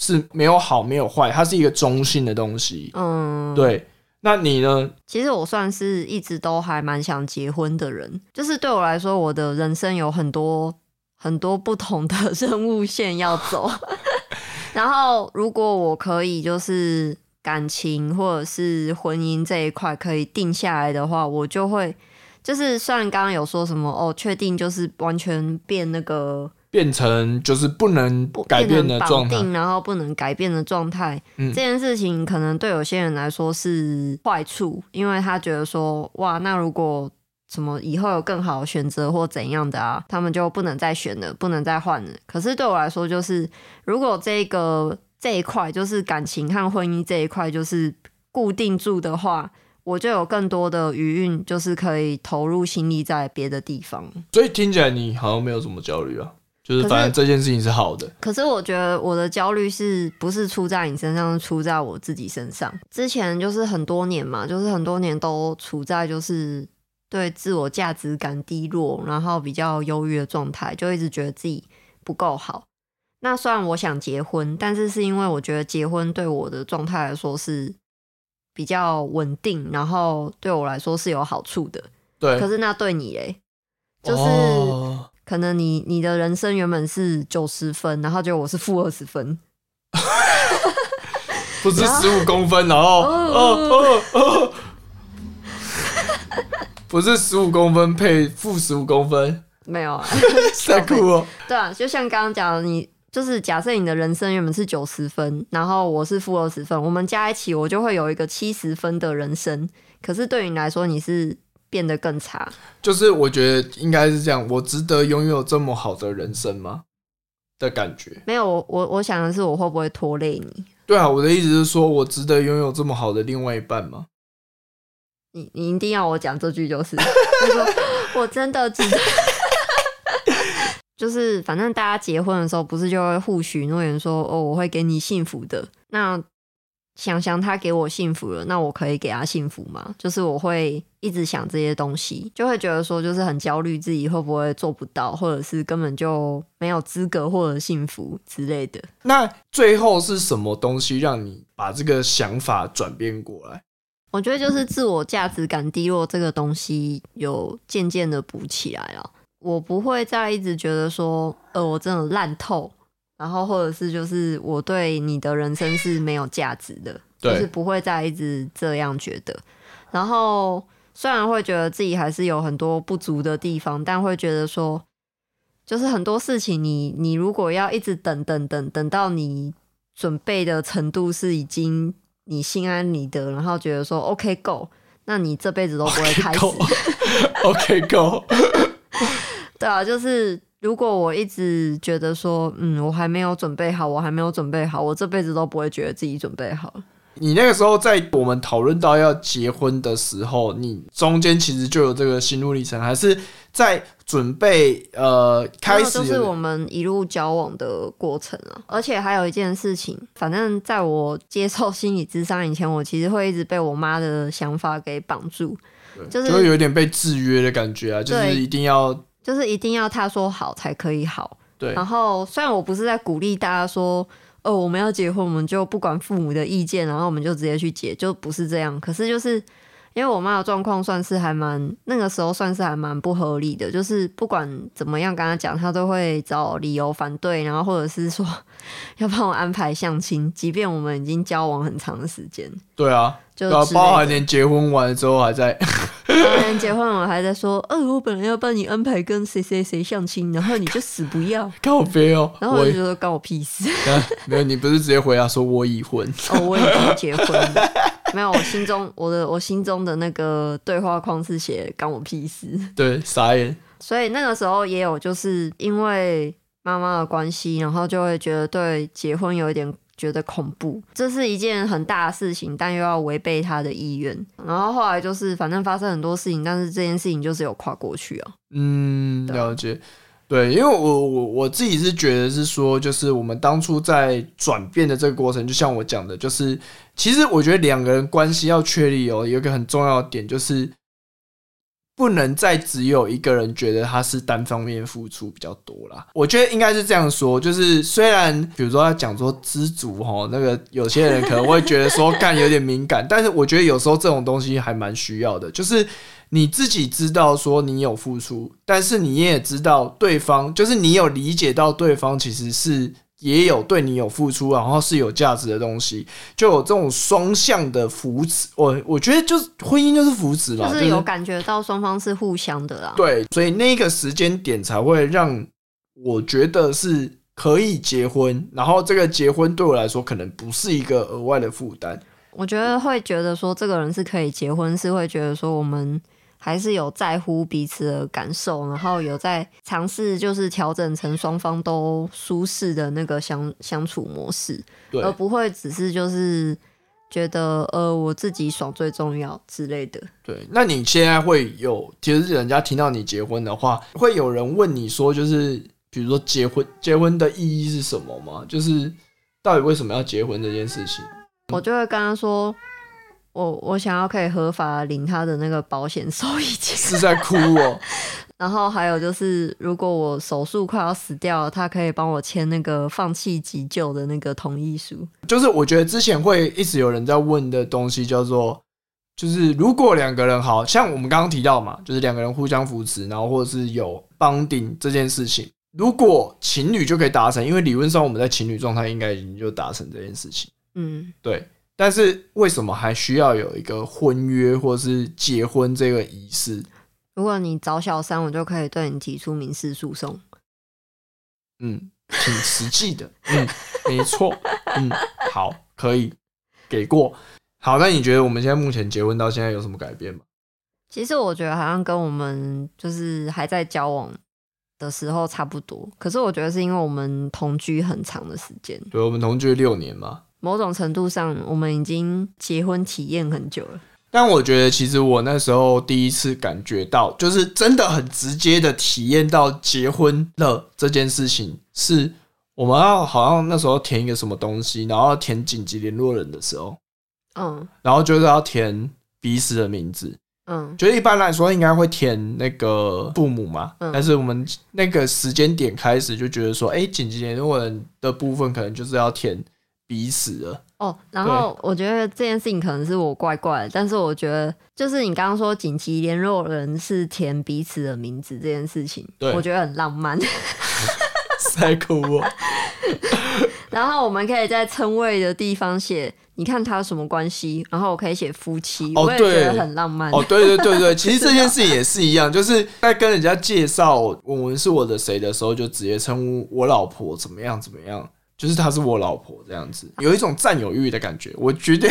[0.00, 2.90] 是没有好没有坏，它是一个中性的东西。
[2.94, 3.86] 嗯，对。
[4.26, 4.90] 那你呢？
[5.06, 10.74] 其实我算是一直都还蛮想结婚的人，就是对我来说，我的人生有很多
[11.14, 13.70] 很多不同的任务线要走。
[14.74, 21.94] 然后，如果我可以就是感情或者是婚姻这一块可以定下来的话，我就会
[22.42, 26.50] 就是虽然刚刚有说什么哦，确定就是完全变那个。
[26.76, 31.18] 变成就是不能改变的状态，然后不能改变的状态。
[31.38, 37.10] 这件事情可能对有些人来说是坏处，因为他觉得说，哇，那如果
[37.48, 42.10] 什么以后有更好的选择或怎样的啊，他们就不能再选了，不能再换了。
[42.26, 43.48] 可是对我来说，就是
[43.86, 47.94] 如果这个这一块就是感情和婚姻这一块就是
[48.30, 49.50] 固定住的话，
[49.82, 54.12] 我就有更多的余韵，就是可以投入心力在别的地方。
[54.34, 56.32] 所以听起来你好像没有什么焦虑啊。
[56.66, 62.76] 就是反正这件事情是好的，可是我觉得我的焦虑是不是出在你身上，出在我自己身上。
[62.90, 66.66] 之前就是很多年嘛，就是很多年都处在就是
[67.08, 71.62] 对自我价值感低落，然后比较忧郁的状态，就一直觉得自己
[72.02, 72.64] 不够好。
[73.20, 77.72] 那虽然我想结婚，但是是因为我觉得结婚对我的状态来说是
[78.52, 81.80] 比较稳定，然后对我来说是有好处的。
[82.18, 83.36] 对，可是那对你嘞，
[84.02, 84.22] 就是。
[85.26, 89.36] 可能你你的人生原本是九十分，然后就我是负二十分，
[91.64, 94.52] 不是十五公分，然后哦哦哦，
[96.86, 100.06] 不是十五公分配负十五公分， 没有啊，
[100.68, 101.26] 太酷哦。
[101.48, 109.68] 对啊，就像刚刚讲的，你就是假设你的人生原本是九十分，然后我是负二十分，我们加一起我就会有一个七十分的人生。
[110.00, 111.36] 可是对你来说，你是。
[111.76, 114.48] 变得更差，就是我觉得应该是这样。
[114.48, 116.84] 我值得拥有这么好的人生吗？
[117.58, 118.48] 的感觉没有。
[118.48, 120.64] 我我我想的是，我会不会拖累你？
[120.86, 124.06] 对啊，我的意思是说，我值得拥有这么好的另外一半吗？
[125.32, 126.96] 你你一定要我讲这句，就是
[128.16, 128.98] 我真的值得。
[130.96, 135.68] 就是反正大家结婚的时候，不是就会互许诺言说哦，我会给你幸福的。
[135.88, 136.18] 那
[136.96, 139.94] 想想他给我幸福了，那我可以给他幸福吗？
[139.98, 148.82] 就是我会一直想这些东西，就会觉得说，就是很焦虑，自己会不会做不到，或者是根本就没有资格获得幸福之类的。
[149.02, 153.62] 那最后是什么东西让你把这个想法转变过来？
[154.10, 159.10] 我觉得就是自我价值感低落这个东西有渐渐的补起来了。
[159.40, 162.70] 我不会再一直觉得说，呃，我真的烂透。
[163.18, 169.34] 然后，或者是就是我对你的人生是没有价值的，就是不会再一直这样觉得。
[169.90, 174.82] 然后虽然会觉得自己还是有很多不足的地方，但会觉得说，
[175.64, 179.54] 就是很多事情，你你如果要一直等等等等到你
[179.94, 184.68] 准备的程度是已经你心安理得，然后觉得说 OK 够，
[185.06, 186.38] 那你这辈子都不会开始。
[187.44, 188.22] OK 够。
[189.58, 190.38] 对啊，就是。
[190.60, 196.72] 如果我一直觉得说，嗯，我还没有准备好，我还没有准备好，我这辈子都不会觉得自己准备好。
[197.18, 203.16] 你那个时候在我们讨论到要结婚的时候，你中间其实就有这个心路历程，还是
[203.52, 205.98] 在准备呃开始？
[205.98, 208.60] 就是我们一路交往的过程啊。
[208.66, 215.56] 而且还有一件事情，反正在我接受心理智商以前，我其实会一直被我妈的想法给绑住，
[216.10, 218.98] 就是会有点被制约的感觉啊，就是一定要。
[219.26, 221.72] 就是一定要他说好才可以好，对。
[221.72, 224.06] 然后虽然我不是在鼓励大家说，
[224.42, 228.78] 哦，我们要结婚，我们就不管父母的意见，然后我们就直接去结，就不是这样。
[228.78, 229.42] 可是就是
[229.94, 238.24] 因为我妈的状况算是还蛮那个时候算是还蛮不合理的，就是不管怎么样跟他讲，他都会找理由反对，然后或者是说
[238.98, 242.48] 要帮我安排相亲，即便我们已经交往很长的时间。
[242.76, 243.18] 对啊。
[243.36, 245.54] 就包含连结婚完之后还在，
[246.16, 252.30] 连结婚我还在说，呃，我本来要帮你安排跟谁谁谁相亲，然后你就死不要，告别哦。
[252.40, 253.68] 然后我就说关我屁事。
[254.26, 256.06] 没有，你不是直接回答说我已婚？
[256.30, 257.52] 哦，我已经结婚。
[258.14, 262.58] 没有，我心中我的我心中的那个对话框是写关我屁事。
[262.74, 263.56] 对，傻眼。
[263.80, 269.72] 所以那个时候也有，就是因为妈妈的关系，然后就会觉得对结婚有一点。
[269.96, 274.14] 觉得恐怖，这是一件很大的事情，但又要违背他的意愿。
[274.44, 278.32] 然后后来就是反正发生很多事情，但是这件事情就是有跨过去啊。
[278.50, 279.80] 嗯，了解。
[280.28, 286.58] 对，因为我我我自己是觉得是说，就是我们当初在转变的这个过程，就像我讲的，就是
[286.94, 290.70] 其实我觉得两个人关系要确立哦，有一个很重要的点就是。
[291.96, 296.06] 不能再只有一个人觉得他是单方面付出比较多啦。
[296.12, 305.86] 我觉得应该是这样说，就是虽然比如说要讲说知足哈，那个有些人可能会觉得说干有点敏感，但是我觉得有时候这种东西还蛮需要的，就是
[306.28, 312.92] 你自己知道说你有付出，但是你也知道对方，就是你有理解到对方其实是。
[313.20, 318.48] 也有对你有付出，然后是有价值的东西，就有这种双向的扶持。
[318.56, 322.92] 我我觉得就是婚姻就是扶持吧，就是有感觉到双方是互相的啦。
[322.96, 325.46] 对，所以那个时间点才会让
[326.04, 331.98] 我觉得是可以结婚，然后这个结婚对我来说可能不是一个额外的负担。
[332.32, 336.00] 我觉得会觉得说这个人是可以结婚，是会觉得说我们。
[336.38, 346.56] 还是有在乎彼此的感受，然后有在尝试，就是调整成双方都舒适的那个相相处模式，而不会只是就是
[347.10, 350.00] 觉得呃我自己爽最重要之类的。
[350.22, 358.44] 对，那你现在会有，其实人家听到你结婚的话，会有人问你说，就是比如说结婚，结婚的意义是什么吗？
[358.48, 358.92] 就是
[359.42, 361.04] 到底为什么要结婚这件事情？
[361.52, 362.54] 我就会跟他说。
[363.36, 367.78] 我我想要可以合法领他的那个保险收益金，是在哭哦。
[368.38, 375.06] 然后还有就是，如果我手术快要死掉了，他可以帮我签那个放弃急救的那个同意书。
[375.28, 378.58] 就是我觉得之前会一直有人在问的东西，叫做
[379.16, 385.46] 就是如果两个人好像我们刚刚提到嘛，就是两个人互相扶持，然后或者是有帮顶这件事情，
[385.76, 390.50] 如果情侣就可以达成，因为理论上我们在情侣状态应该已经就达成这件事情。
[390.74, 391.46] 嗯，对。
[391.76, 396.64] 但是为什么还需要有一个婚约或是结婚这个仪式？
[397.14, 400.18] 如果你找小三，我就可以对你提出民事诉讼。
[401.58, 403.10] 嗯，挺实际的。
[403.28, 403.46] 嗯，
[403.88, 404.34] 没错。
[404.76, 404.90] 嗯，
[405.32, 406.12] 好，可以
[406.68, 407.14] 给过。
[407.60, 410.20] 好，那你觉得我们现在目前结婚到现在有什么改变吗？
[410.88, 414.14] 其实我觉得好像跟我们就是还在交往
[414.78, 415.88] 的时候差不多。
[415.98, 418.80] 可是我觉得是因为我们同居很长的时间。
[418.90, 420.22] 对，我们同居六年嘛。
[420.40, 423.80] 某种程度上，我们已经结婚体验很久了。
[424.08, 432.10] 但我觉得，其实我那时候第一次感觉到，就是真的很直接的体验到结婚了这件事情，是
[432.54, 436.78] 我们要好像那时候填一个什么东西，然后填紧急联络人的时候，
[437.34, 438.88] 嗯，然后就是要填
[439.20, 449.44] 彼此的名字，嗯，觉得一般来说应该会填那个父母嘛，但是我们那个时间点开始就觉得说，哎，紧急联络人的部分可能就是要填。
[449.86, 460.18] 彼此了哦，然后我觉得这件事情可能是我怪怪的，但是我觉得就是你刚刚说紧急联络人是填彼此的名字这件事情，我觉得很浪漫，
[461.54, 462.28] 太酷了。
[463.70, 470.10] 然后我们可以在称谓的地方写，你看他什么关系，然后我可以写夫妻，我也觉得很浪漫。
[470.12, 478.08] 哦，对对对对，其实这件事情也是一样，就是在跟人家介绍我们是我的谁的时候，就直接称呼我老婆怎么样怎么样。
[478.36, 481.32] 就是她是我老婆这样子，有一种占有欲的感觉。
[481.36, 481.88] 我觉得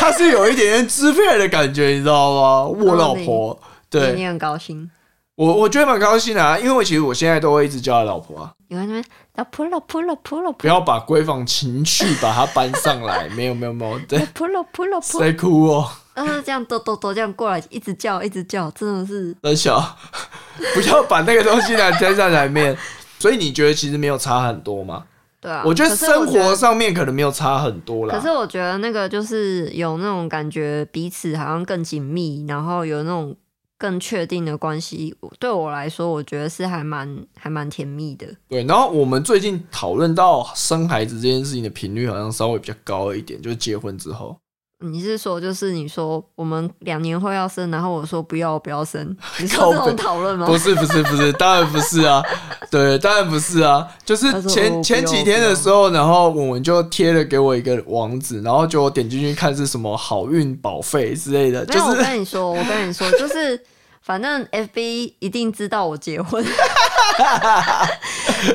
[0.00, 2.64] 她是有一点点支配的感觉，你知道吗？
[2.66, 4.90] 我老婆，对，你很高兴。
[5.36, 8.52] 我我觉得蛮高兴的啊，因为我其实我现在都会一直叫她老婆啊。
[8.68, 9.04] 你看那边
[9.36, 13.28] 老婆老婆老婆老婆，不要把闺房情趣把它搬上来。
[13.28, 15.88] 没有没有没有， 对，老婆老婆老婆，谁哭哦？
[16.14, 19.96] 啊，这样抖抖抖这样过来，一直叫一直叫，真的是很小。
[20.74, 22.76] 不要把那个东西拿 在上台面。
[23.18, 25.04] 所以你觉得其实没有差很多吗？
[25.46, 28.12] 对啊，我觉得生活上面可能没有差很多啦。
[28.12, 33.36] 可是我觉得那个就是有那种感觉，彼此好像更紧密，然后有那种
[33.78, 35.14] 更确定的关系。
[35.38, 38.26] 对我来说，我觉得是还蛮还蛮甜蜜的。
[38.48, 44.36] 对，然后我们最近讨论到生孩子这件事情的频率，好像稍微比较高一点，就是结婚之后。
[44.80, 50.46] 你是说，就是你说我们两年后要生，然后我说不要不要生，你是这种讨论吗？
[50.46, 52.22] 不是不是不是，当然不是啊，
[52.70, 61.64] 对，当然不是啊，就是前前几天的时候，然后我们就贴了给我一个网址，然后就我点进去看是什么好运保费之类的。
[61.64, 63.58] 就是我跟你说，我跟你说，就是
[64.02, 66.44] 反正 FB 一定知道我结婚，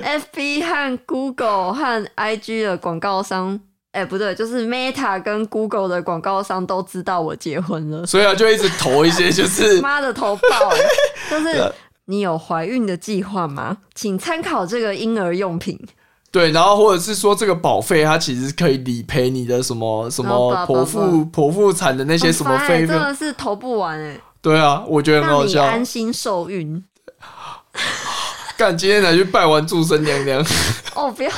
[0.04, 3.60] FB 和 Google 和 IG 的广告商。
[3.92, 10.72] 哎，不对，就是 Meta 跟 Google 的广告商都知道我结婚了，所以啊，就一直投一些，就是 妈的投爆，
[11.30, 11.74] 就是
[12.06, 13.78] 你有怀孕的计划吗？
[13.94, 15.78] 请参考这个婴儿用品。
[16.32, 24.18] 对，然后或者是说这个保费，它其实可以理赔你的什么什么剖腹剖腹产的那些什么费用，真的是投不完哎。
[24.42, 25.62] 对啊，我觉得很好笑。
[25.62, 26.82] 安心受孕。
[28.56, 30.42] 干，今天才去拜完祝生娘娘。
[30.96, 31.30] 哦，不要。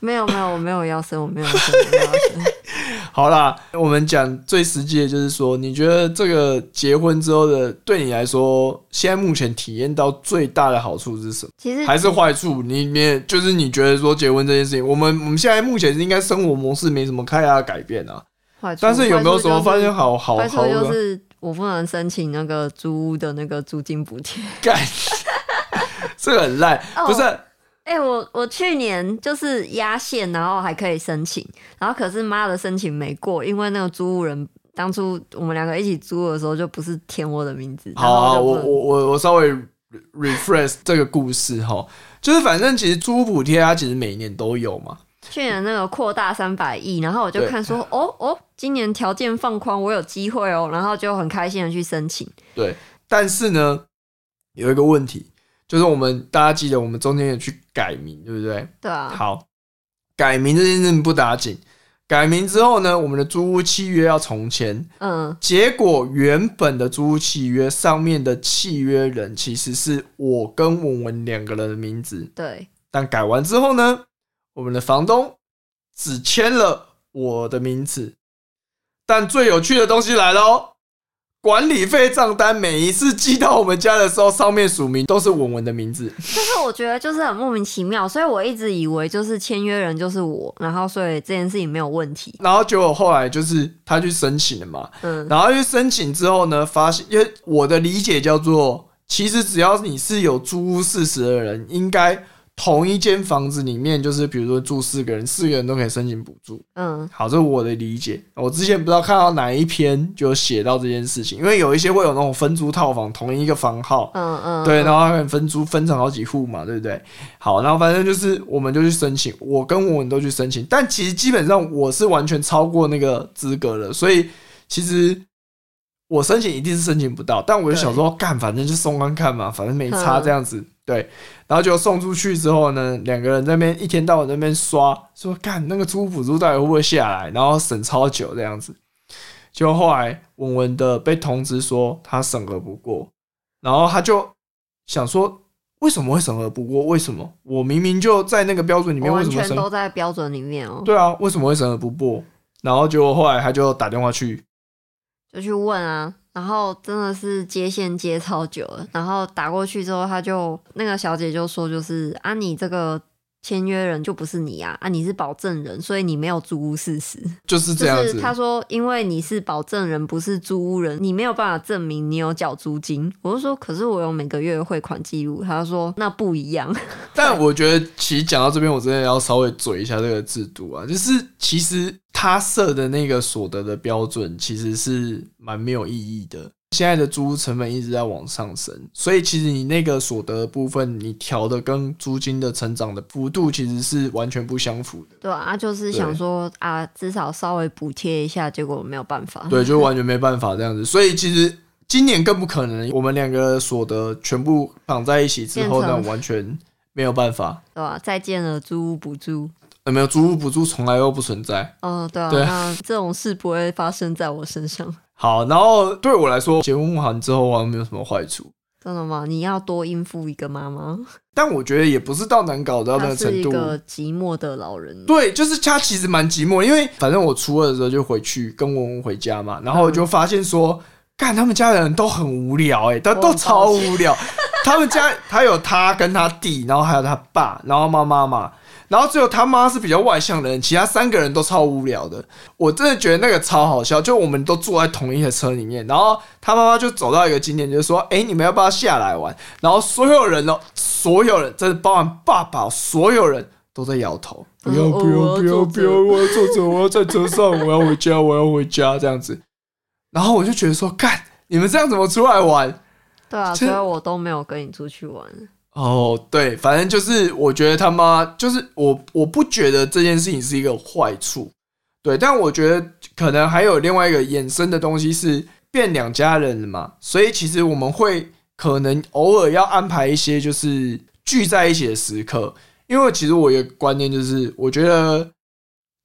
[0.02, 1.58] 没有没有，我没有要生，我没有生，
[1.90, 2.52] 没有生。
[3.12, 11.52] 好啦，我们讲最实际的，就是说，你觉得这个结婚之后的，对你来说，现在目前体验到最大的好处是什么？
[11.58, 12.62] 其实还是坏处？
[12.62, 18.22] 你你就是你觉得说结婚这件事情，我们我们现在目前是应该生活模式没什么太大的改变啊。
[18.80, 24.42] 但是有没有什么发现好好好就是我不能申请那个租屋的那个租金补贴。
[24.62, 24.78] 干，
[26.16, 27.22] 这个很烂，不是。
[27.90, 31.44] 哎，我我去年就是压线，然后还可以申请，
[31.76, 37.92] 然后可是妈的申请没过，因为那个租屋人当初我们两个一起租的时候就不是填我的名字。
[37.96, 39.52] 好，我我我我稍微
[40.14, 41.84] refresh 这个故事哈，
[42.22, 44.96] 就是反正其实租补贴它其实每年都有嘛。
[45.28, 52.24] 去年那个扩大三百亿，然后我就看说，哦哦，今年条件放宽，我有机会哦，然后就很开心的去申请。
[52.54, 52.72] 对，
[53.08, 53.80] 但是呢，
[54.54, 55.26] 有一个问题。
[55.70, 58.66] 就是我们大家记得，我们中间有去改名，对不对？
[58.80, 59.08] 对啊。
[59.08, 59.46] 好，
[60.16, 61.56] 改名这件事不打紧。
[62.08, 64.84] 改名之后呢，我们的租屋契约要重签。
[64.98, 65.36] 嗯。
[65.40, 72.28] 结果原本的租屋契约上面的契约人其实是我跟文文两个人的名字。
[72.34, 72.66] 对。
[72.90, 74.06] 但改完之后呢，
[74.54, 75.36] 我们的房东
[75.96, 78.14] 只签了我的名字。
[79.06, 80.70] 但最有趣的东西来了哦。
[81.42, 86.06] 管理费账单每一次寄到我们家的时候，上面署名都是文文的名字。
[86.18, 92.34] 就是我觉得就是很莫名其妙，所以我一直以为就是签约人就是我，然后所以这件事情没有问题。
[92.40, 102.22] 然后结果后来就是他去申请了嘛，嗯，然后去申请之后呢，发现因为我的理解叫做，其实只要你是有租屋事实的人，应该。
[102.62, 106.62] 同一间房子里面，就是比如说住四个人，四个人都可以申请补助。
[106.74, 108.22] 嗯，好，这是我的理解。
[108.34, 117.00] 我之前不知道看到哪一篇就写到这件事情，因为有一些会有那种分租套房，同一个房号，嗯嗯，对，然后分租分成好几户嘛，对不对？
[117.38, 124.28] 好，然后反正就是我们就去申请，我跟我们都去申请，但其实基本上我是完全超过那个资格了，所以
[124.68, 125.18] 其实
[126.10, 127.40] 我申请一定是申请不到。
[127.40, 130.62] 但我就想说，干，反正就送看看嘛，反正没差这样子。
[130.84, 131.08] 对，
[131.46, 138.74] 然后就送出去之后呢，两个人在那边一天到晚在那边刷，说干那个租补助到底会不会下来，然后审超久这样子。
[139.52, 143.06] 就后来文文的被通知说他审核不过，
[143.60, 144.28] 然后他就
[144.88, 145.40] 想说
[145.78, 146.86] 为什么会审核不过？
[146.86, 150.82] 为什么我明明就在那个标准里面，为什么全都在标准里面哦？
[150.84, 152.20] 对啊，为什么会审核不过？
[152.62, 154.42] 然后就后来他就打电话去，
[155.32, 156.14] 就去问啊。
[156.32, 163.00] 然后真的是接线接超久了，然后打过去之后，他就那个小姐就说，就是啊，你这个
[163.42, 168.20] 签约人就不是你啊，啊，你是保证人，所以你没有租屋事实，就是这样子。
[168.20, 173.12] 他说，因为你是保证人，不是租屋人，你没有办法证明你有缴租金。
[173.22, 175.42] 我就说，可是我有每个月汇款记录。
[175.42, 176.74] 他说，那不一样。
[177.14, 181.94] 但我觉得，其实讲到这边，我真的要稍微嘴一下这个制度啊，就是其实。
[182.12, 186.52] 他设的那个所得的标准其实是蛮没有意义的。
[186.70, 195.16] 现在的租屋成本一直在往上升，所以其实你那个所得部分，你调的跟租金的成长的幅度其实是完全不相符的。
[195.20, 199.48] 对啊，就是想说啊，至少稍微补贴一下，结果没有办法。
[199.50, 200.84] 对，就完全没办法这样子。
[200.84, 201.52] 所以其实
[201.88, 206.56] 今年更不可能，我们两个所得全部绑在一起之后呢，完全
[206.92, 207.60] 没有办法。
[207.74, 207.98] 对啊？
[208.00, 209.50] 再见了，租屋补助。
[209.86, 211.74] 有没有租屋补助从来都不存在。
[211.80, 214.94] 哦，对啊，那这种事不会发生在我身上。
[215.22, 218.50] 好，然后对我来说，结婚完之后我没有什么坏处。
[218.82, 219.26] 真的吗？
[219.28, 220.98] 你要多应付一个妈妈。
[221.34, 223.50] 但我觉得也不是到难搞到那个程度。
[223.50, 225.04] 一个寂寞的老人。
[225.04, 230.80] 对，就是他其实蛮寂寞，因为反正我初二的时候就回去跟文文回家嘛，然后就发现说，
[231.18, 234.16] 干他们家人都很无聊，哎，都都超无聊。
[234.64, 238.50] 他们家他有他跟他弟，然后还有他爸，然后妈妈嘛。
[238.90, 242.24] 然后只有他妈是比较外向的人，其他三个人都超无聊的。
[242.56, 255.90] 我真的觉得那个超好笑，就我们都坐在同一个车里面，然后他妈妈就走到一个景点，就说：“哎，你们要不要下来玩？”然后所有人哦，所有人，真的包含爸爸，所有人都在摇头：“不要，不要，不要，不要！
[255.92, 259.40] 我要坐车，我要在车上，我要回家，我要回家。”这样子。
[260.10, 262.82] 然后我就觉得说：“干，你们这样怎么出来玩？”
[263.30, 265.24] 对啊，所以我都没有跟你出去玩。
[265.80, 271.50] 哦，对，反正就是我觉得他妈就是我，我不觉得这件事情是一个坏处，
[272.02, 282.54] 对，但我觉得可能还有另外一个衍生的东西是变两家人了嘛，所以其实我们会可能偶尔要安排一些就是聚在一起的时刻，
[282.86, 285.30] 因为其实我有个观念，就是我觉得。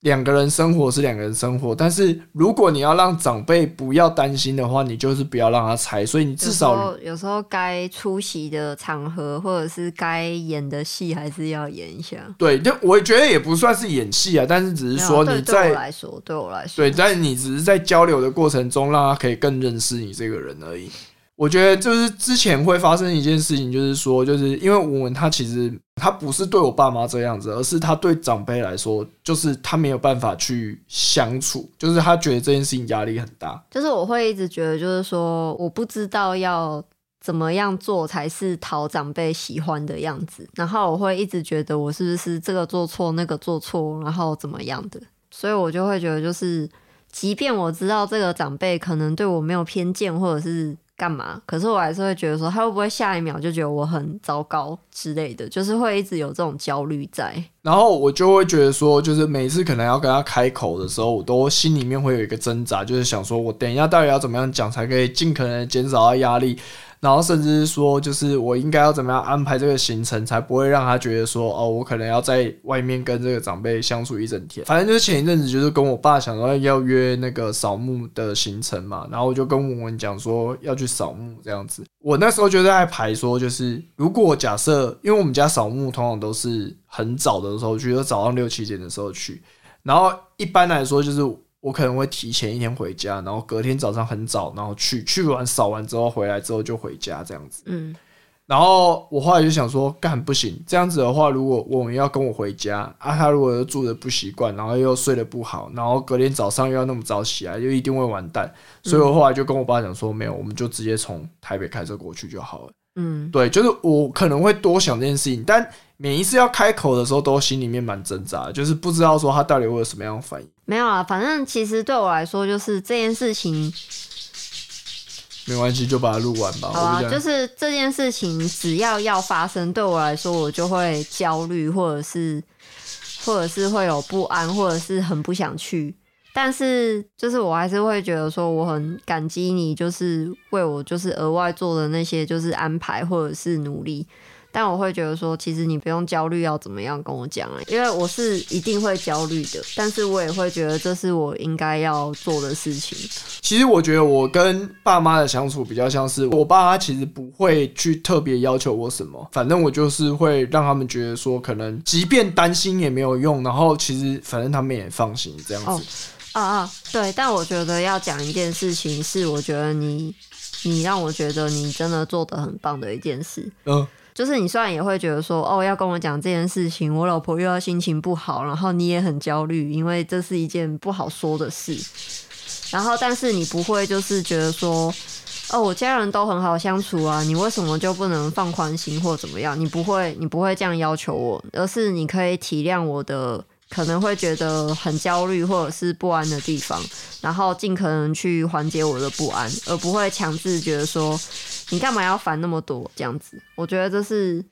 [0.06, 6.06] 两个人生活是两个人生活，但是如果你要让长辈不要担心的话，你就是不要让他猜。
[6.06, 12.18] 所以你至少有时候该出席的场合或者是该演的戏还是要演一下。
[12.38, 20.88] 对，就我觉得也不算是演戏啊，但是只是说你在来说，对我来说，对，但你只是在交流的过程中，让他可以更认识你这个人而已。
[21.38, 33.62] 我觉得就是之前会发生一件事情，就是说，就是因为文文他其实他不是对我爸妈这样子，而是他对长辈来说，就是他没有办法去相处，就是他觉得这件事情压力很大。
[33.70, 36.82] 就是我会一直觉得，就是说，我不知道要
[37.20, 46.70] 怎么样做才是讨长辈喜欢的样子，然后我会一直觉得我是不是这个做错，那个做错，然后怎么样的，所以我就会觉得，就是
[47.12, 50.78] 即便我知道这个长辈可能对我没有偏见，或者是。
[50.98, 51.42] 干嘛？
[51.46, 57.36] 可是我还是会觉得说，他会不会下一秒就觉得我很糟糕之类的，就是会一直有这种焦虑在。
[57.62, 66.58] 然后我就会觉得说，就是每次可能要跟他开口的时候，我都心里面会有一个挣扎，就是想说我等一下到底要怎么样讲，才可以尽可能减少他压力。
[67.06, 74.66] 然后甚至是说，就是我应该要怎么样安排这个行程，才不会让他觉得说，哦，我可能要在外面跟这个长辈相处一整天。
[74.66, 81.84] 反正就是前一阵子，就是跟我爸想说要约那个扫墓的行程嘛，然后我就跟文文讲说要去扫墓这样子。
[82.02, 89.44] 我那时候就在排说，就是如果假设，因为我们家扫墓通常都是很早的时候去，就早上六七点的时候去，
[89.84, 91.22] 然后一般来说就是。
[91.66, 97.64] 我可能会提前一天回家，然后隔天早上很早，然后去去完扫完之后回来之后就回家这样子。
[97.66, 97.96] 嗯，
[98.46, 108.48] 然后我后来就想说，干不行，这样子的话，如果我们要跟我回家啊，他如果又住的不习惯，然后又睡得不好，然后隔天早上又要那么早起来，就一定会完蛋。
[108.84, 112.70] 所以我后来就跟我爸讲说，没有，我们就直接从台北开车过去就好了。
[112.98, 120.48] 嗯，对，就是我可能会多想这件事情，但每一次要开口的时候，都心里面蛮挣扎，就是不知道说他到底会有什么样的反应。
[120.66, 123.72] 没有啊，反正其实对我来说，就是这件事情
[125.46, 126.72] 没关系，就把它录完吧。
[126.74, 132.44] 好啊，就是这件事情只要要发生，对我来说，我就会焦虑，或者是
[133.24, 135.96] 或者是会有不安，或者是很不想去。
[136.34, 144.06] 但是，就是我还是会觉得说，我很感激你，就是为我就是额外做的那些就是安排或者是努力。
[144.56, 147.60] 但我会觉得说，其实你不用焦虑，要怎么样跟我讲啊？
[147.68, 152.98] 因为我是一定会焦虑的，但是我也会觉得这是我应该要做的事情。
[153.42, 165.84] 其实我觉得我跟爸妈的相处比较像是，我爸妈其实不会去特别要求我什么，反正我就是会让他们觉得说，可能即便担心也没有用，然后其实反正他们也放心这样子。
[166.32, 170.16] 啊啊，对，但我觉得要讲一件事情，是我觉得你，
[170.64, 173.50] 你让我觉得你真的做的很棒的一件事。
[173.66, 181.78] 嗯，就是你虽然也会觉得说，哦，要跟我讲这件事情，我老婆又要心情不好，然后你也很焦虑，因为这是一件不好说的事。
[182.72, 184.92] 然后，但是你不会就是觉得说，
[185.52, 189.60] 哦，我家人都很好相处啊，你为什么就不能放宽心或怎么样？
[189.60, 193.44] 你不会，你不会这样要求我，而是你可以体谅我的。
[193.68, 196.80] 可能会觉得很焦虑或者是不安的地方，
[197.20, 201.20] 然后尽可能去缓解我的不安，而不会强制觉得说
[201.70, 203.42] 你干嘛要烦那么多这样子。
[203.56, 204.44] 我觉得这是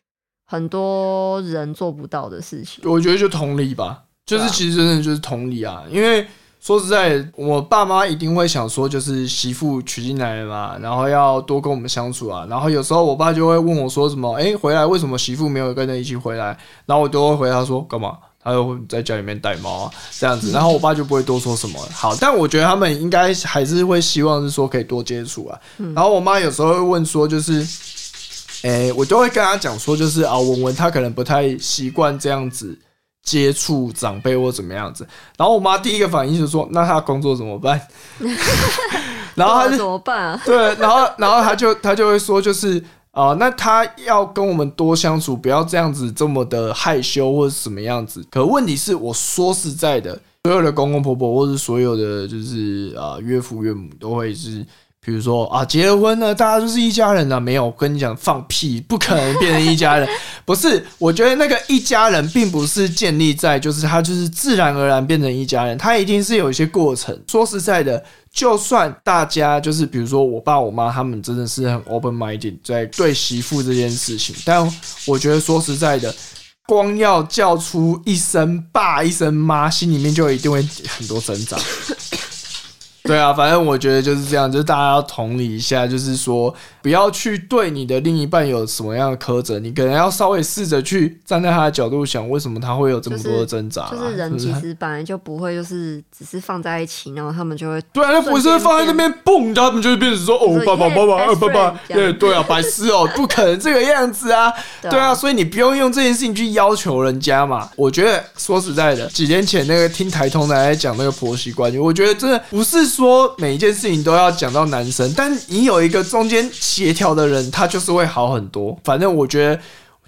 [0.46, 2.84] 很多人做不到的事情。
[2.90, 5.84] 我觉得就同理吧，就是其实真的就是同理啊。
[5.90, 6.26] 因为
[6.60, 12.48] 说实在，我爸妈一定会想说，就是媳妇娶进来了嘛，然后要多跟我们相处啊。
[12.50, 16.58] 然后有时候我爸就会问我说什么，哎，回来为什么媳妇没有跟着一起回来？
[16.86, 18.18] 然后我都会回答说干嘛？
[18.44, 21.80] 他就在家里面带猫啊，这样子，然后我爸就不会多说什么。
[21.94, 25.60] 好，但我觉得他们应该还是会希望是说可以多接触啊。
[25.96, 27.66] 然后我妈有时候会问说，就是，
[28.64, 32.78] 诶，我就会跟他讲说，就是啊，文文他可能不太习惯这样子
[33.24, 35.08] 接触长辈或怎么样子。
[35.38, 37.80] 然后我妈第一个反应就是说，那他工作怎么办？
[39.36, 40.42] 然后他就怎么办啊？
[40.46, 42.84] 对，然后然后他就他就会说，就是。
[43.14, 48.24] 啊，那他要跟我们多相处，不要这样子这么的害羞或者什么样子。
[48.30, 54.66] 可问题是，我说实在的，所有的公公婆婆或者所有的就是啊岳父岳母都会是。
[55.06, 57.40] 比如说啊，结了婚了，大家就是一家人啊。
[57.40, 60.08] 没有，我跟你讲，放屁，不可能变成一家人。
[60.46, 67.18] 不是，我觉得那个一家人并不是建立在就是他就是自然而然变成一家人，他一定是有一些过程。
[67.28, 68.02] 说实在的，
[68.32, 74.66] 就算大家就是比如说我爸我妈他们真的是很 open minded 在对媳妇这件事情，但
[75.06, 76.14] 我觉得说实在的，
[76.66, 81.58] 光要叫出一声爸一声妈，心里面就一定会很多挣扎。
[83.04, 93.92] 对啊，反正我觉得就是这样，就是大家要同理一下，就是说不要去对你的另一半有什么样的苛责，你可能要稍微试着去站在他的角度想，为什么他会有这么多的挣扎、啊？
[93.92, 107.70] 就是人其实本来就不会，就是只是放在一起，然后他们就会对啊，那不是放在那边蹦，他们就会变成说哦，爸爸爸爸爸对对啊，白痴哦， 不可能这个样子啊，对啊，所以你不用用这件事情去要求人家嘛。
[107.78, 118.78] 我觉得说实在的，几年前那个听台通奶奶讲那个婆媳关系，我觉得真的不是说每一件事情都要讲到男生，但你有一个中间协调的人，他就是会好很多。
[118.84, 119.62] 反正我觉得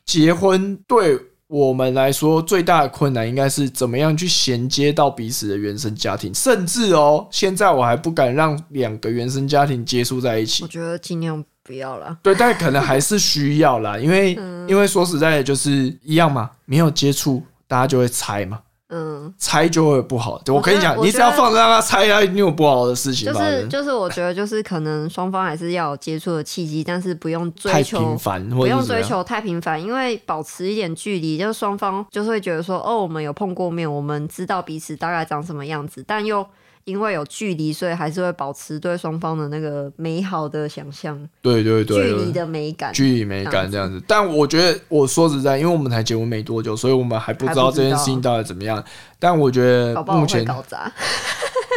[0.05, 1.19] 结婚对。
[1.47, 10.67] 我们来说，最大的困难应该是怎么样去衔接到彼此的原生家庭，甚至哦，现在我还不敢让两个原生家庭接触在一起我。
[10.67, 12.17] 觉得尽量不要啦。
[12.23, 18.59] 对，但可能还是需要啦，因为、嗯因为说实在的，就是一样嘛，没有接触，大家就会猜嘛，
[18.89, 20.39] 嗯，猜就会不好。
[20.47, 23.39] 我我跟你讲，你只要放着让他猜，他一定有不好的事情就。
[23.39, 36.45] 是就是，我觉得就是可能双方还是要有接触的契机，但是不用追求频繁，不用追求太频繁，因为保持一点距离，就是双方就会觉得说，哦，我们有碰过面，我们知道彼此大概长什么样子，但又
[36.85, 42.31] 因为有距离，所以还是会保持对双方的那个美好的想象，对对对距离。
[42.31, 42.93] 的美感。
[42.93, 48.83] 距离美感这样子，但我觉得我说实在，因为我们才结婚没多久，所以我们还不知道这件事情到底怎么样。
[49.19, 50.91] 但我觉得目前搞砸，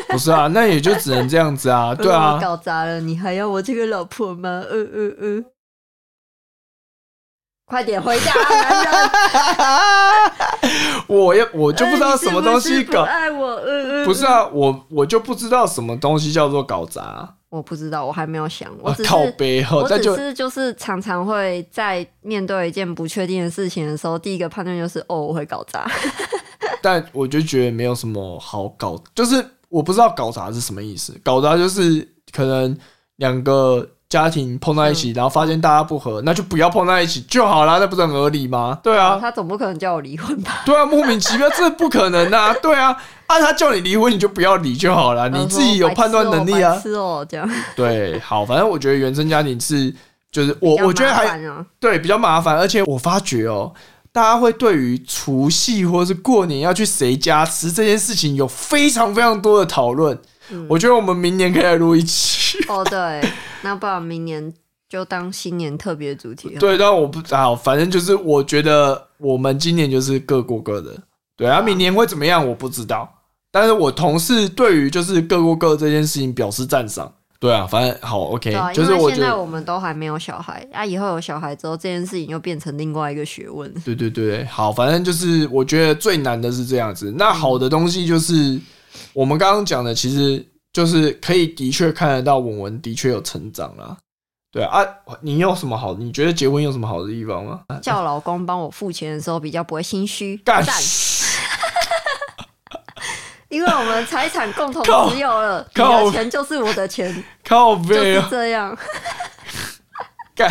[0.09, 4.62] 不是啊，那也就只能这样子啊， 对啊，搞砸了，你还要我这个老婆吗？
[4.68, 5.44] 呃呃呃，
[7.69, 9.11] 快点回家啊，男人！
[11.07, 25.87] 我要我就不知道呃什么东西搞不，爱我，呃呃，不是啊，我我就不知道什么东西叫做搞砸，我不知道，我还没有想，我啊只是靠背后，我只那就是就是常常会在面对一件不确定的事情的时候，第一个判断就是哦，我会搞砸。
[26.81, 31.14] 但我就觉得没有什么好搞，就是我不知道搞砸是什么意思。
[31.23, 32.75] 搞砸就是可能
[33.16, 38.78] 两个家庭碰在一嗯起，然后发现大家不合，那就不要碰在一起就好啦，那不是很合理吗？
[38.82, 40.62] 对啊，他总不可能叫我离婚吧？
[40.64, 42.54] 对啊，莫名其妙，这不可能啊！
[42.62, 42.96] 对啊，
[43.26, 46.74] 按他叫你离婚，你就不要离就好了，你自己有判断能力啊。
[46.80, 49.94] 是哦，这样对，好，反正我觉得原生家庭是，
[50.32, 53.70] 就是我我觉得还啊，对比较麻烦，而且我发觉哦，
[54.11, 60.18] 大家会对于除夕或是过年要去谁家吃这件事情有非常非常多的讨论。
[60.51, 62.59] 嗯我觉得我们明年可以来录一期。
[62.68, 63.22] 哦对，
[63.62, 64.53] 那不然明年
[64.88, 66.57] 就当新年特别主题。
[66.61, 70.96] 对，但我不好，反正就是我觉得我们今年就是各过各的。
[71.36, 73.09] 对啊，明年会怎么样我不知道，
[73.51, 77.12] 但是我同事对于就是各过各这件事情表示赞赏。
[77.40, 79.09] 对啊，反正好 OK，啊，就是我。
[79.09, 83.72] 现在我们都还没有小孩，啊，以后有小孩之后，这件事情又变成另外一个学问。
[83.84, 87.14] 对对对，好，反正就是我觉得最难的是这样子。
[87.16, 88.61] 那好的东西就是
[89.12, 93.96] 我们刚刚讲的，其实就是可以的确看得到文文的确有成长啦。
[94.51, 95.94] 对啊，啊你有什么好？
[95.94, 97.61] 你觉得结婚有什么好的地方吗？
[97.82, 100.36] 叫老公帮我付钱的时候，比较不会心虚。
[100.38, 100.74] 干赞，
[103.51, 108.78] 因为我们财产共同靠持有了，你的钱就是我的钱，靠就是背啊，这样。
[110.34, 110.49] 干！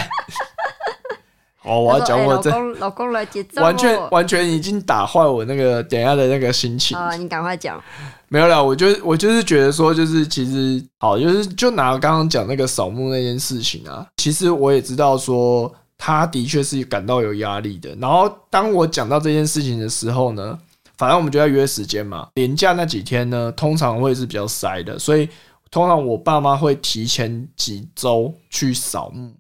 [1.68, 6.98] 好，我要讲我这老公，老公来结账哦，完全完全已经打坏我那个等一下的那个心情。
[6.98, 7.82] 啊，你赶快讲。
[8.30, 17.94] 没有啦，我就我就是觉得说，就是其实好，就是就拿刚刚讲那个扫墓那件事情啊，其实我也知道说，他的确是感到有压力的。
[17.96, 20.58] 然后当我讲到这件事情的时候呢，
[20.98, 22.28] 反正我们就要约时间嘛。
[22.36, 25.28] 年假那几天呢，通常会是比较塞的，所以
[25.70, 29.34] 通常我爸妈会提前几周去扫墓。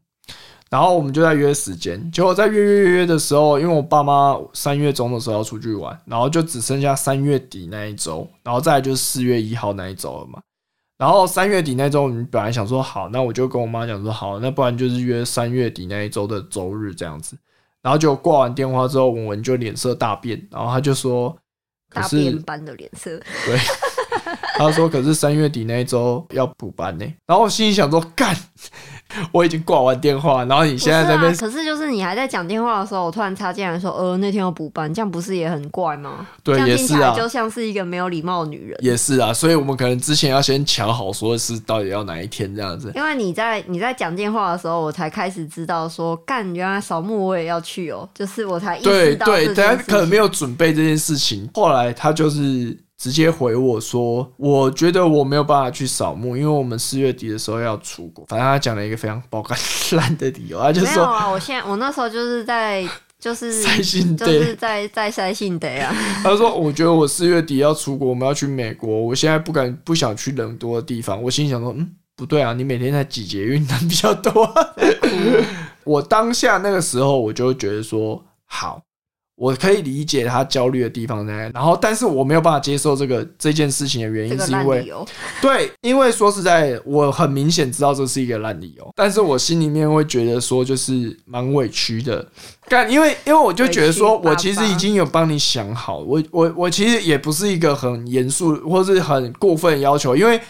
[0.69, 10.39] 然后我们就在约时间，结果在约约约约的时候，因为我爸妈三月中的时候要出去玩，然后就只剩下三月底那一周，然后再就是四月一号那一周了嘛。
[10.97, 17.37] 然后三月底那周，我们本来想说好，那我就跟我妈讲说好，那不然就是约三月底那一周的周日这样子。
[17.83, 21.33] 然后就挂完电话之后，文文就脸色大变，然后他就说，
[22.01, 23.57] 大是便般的脸色，对，
[24.57, 27.05] 他说可是三月底那一周要补班呢。
[27.25, 28.35] 然后我心里想说，干，
[29.31, 36.27] 我已经挂完电话，然后你现在在那边啊可是就是你还在讲电话的时候，我突然插进来说，呃，那天要补班，这样不是也很怪吗？
[36.43, 38.77] 对这样也是啊听起来就像是一个没有礼貌的女人。
[38.81, 42.91] 也是啊，所以我们可能之前要先抢好，说是到底要哪一天这样子。
[42.95, 51.49] 因为你在你在讲电话的时候，我才开始知道说，干，原来扫墓我也要去哦，就是我才意对识到对，大家可能没有准备这件事情。
[51.53, 58.25] 后来他就是直接回我说，我觉得我没有办法去扫墓，因为我们四月底的时候要出国。
[58.27, 59.57] 反正他讲了一个非常爆肝
[59.91, 62.87] 烂的理由，他就说没有啊，我现在我那时候就是在
[63.19, 74.43] 就是 塞信就是在在塞信得啊， 他说：“我觉得我四月底要出国，我们要去美国，我现在不敢不想去人多的地方。”我心想说：“嗯，不对啊，你每天在挤捷运人比较多。
[74.43, 74.73] 啊
[75.83, 78.81] 我当下那个时候，我就觉得说，好。
[79.37, 84.91] 我可以理解他焦虑的地方呢，然后，但是我没有办法接受这个这件事情的原因，是因为
[85.39, 92.27] 对，因为说实在，我很明显知道这是一个烂理由，但是我心里面会觉得说，就是蛮委屈的，
[92.67, 100.41] 但，因为因为我就觉得说，我其实已经有帮你想好，我我我其实也不是一个很严肃或是很过分要求，因为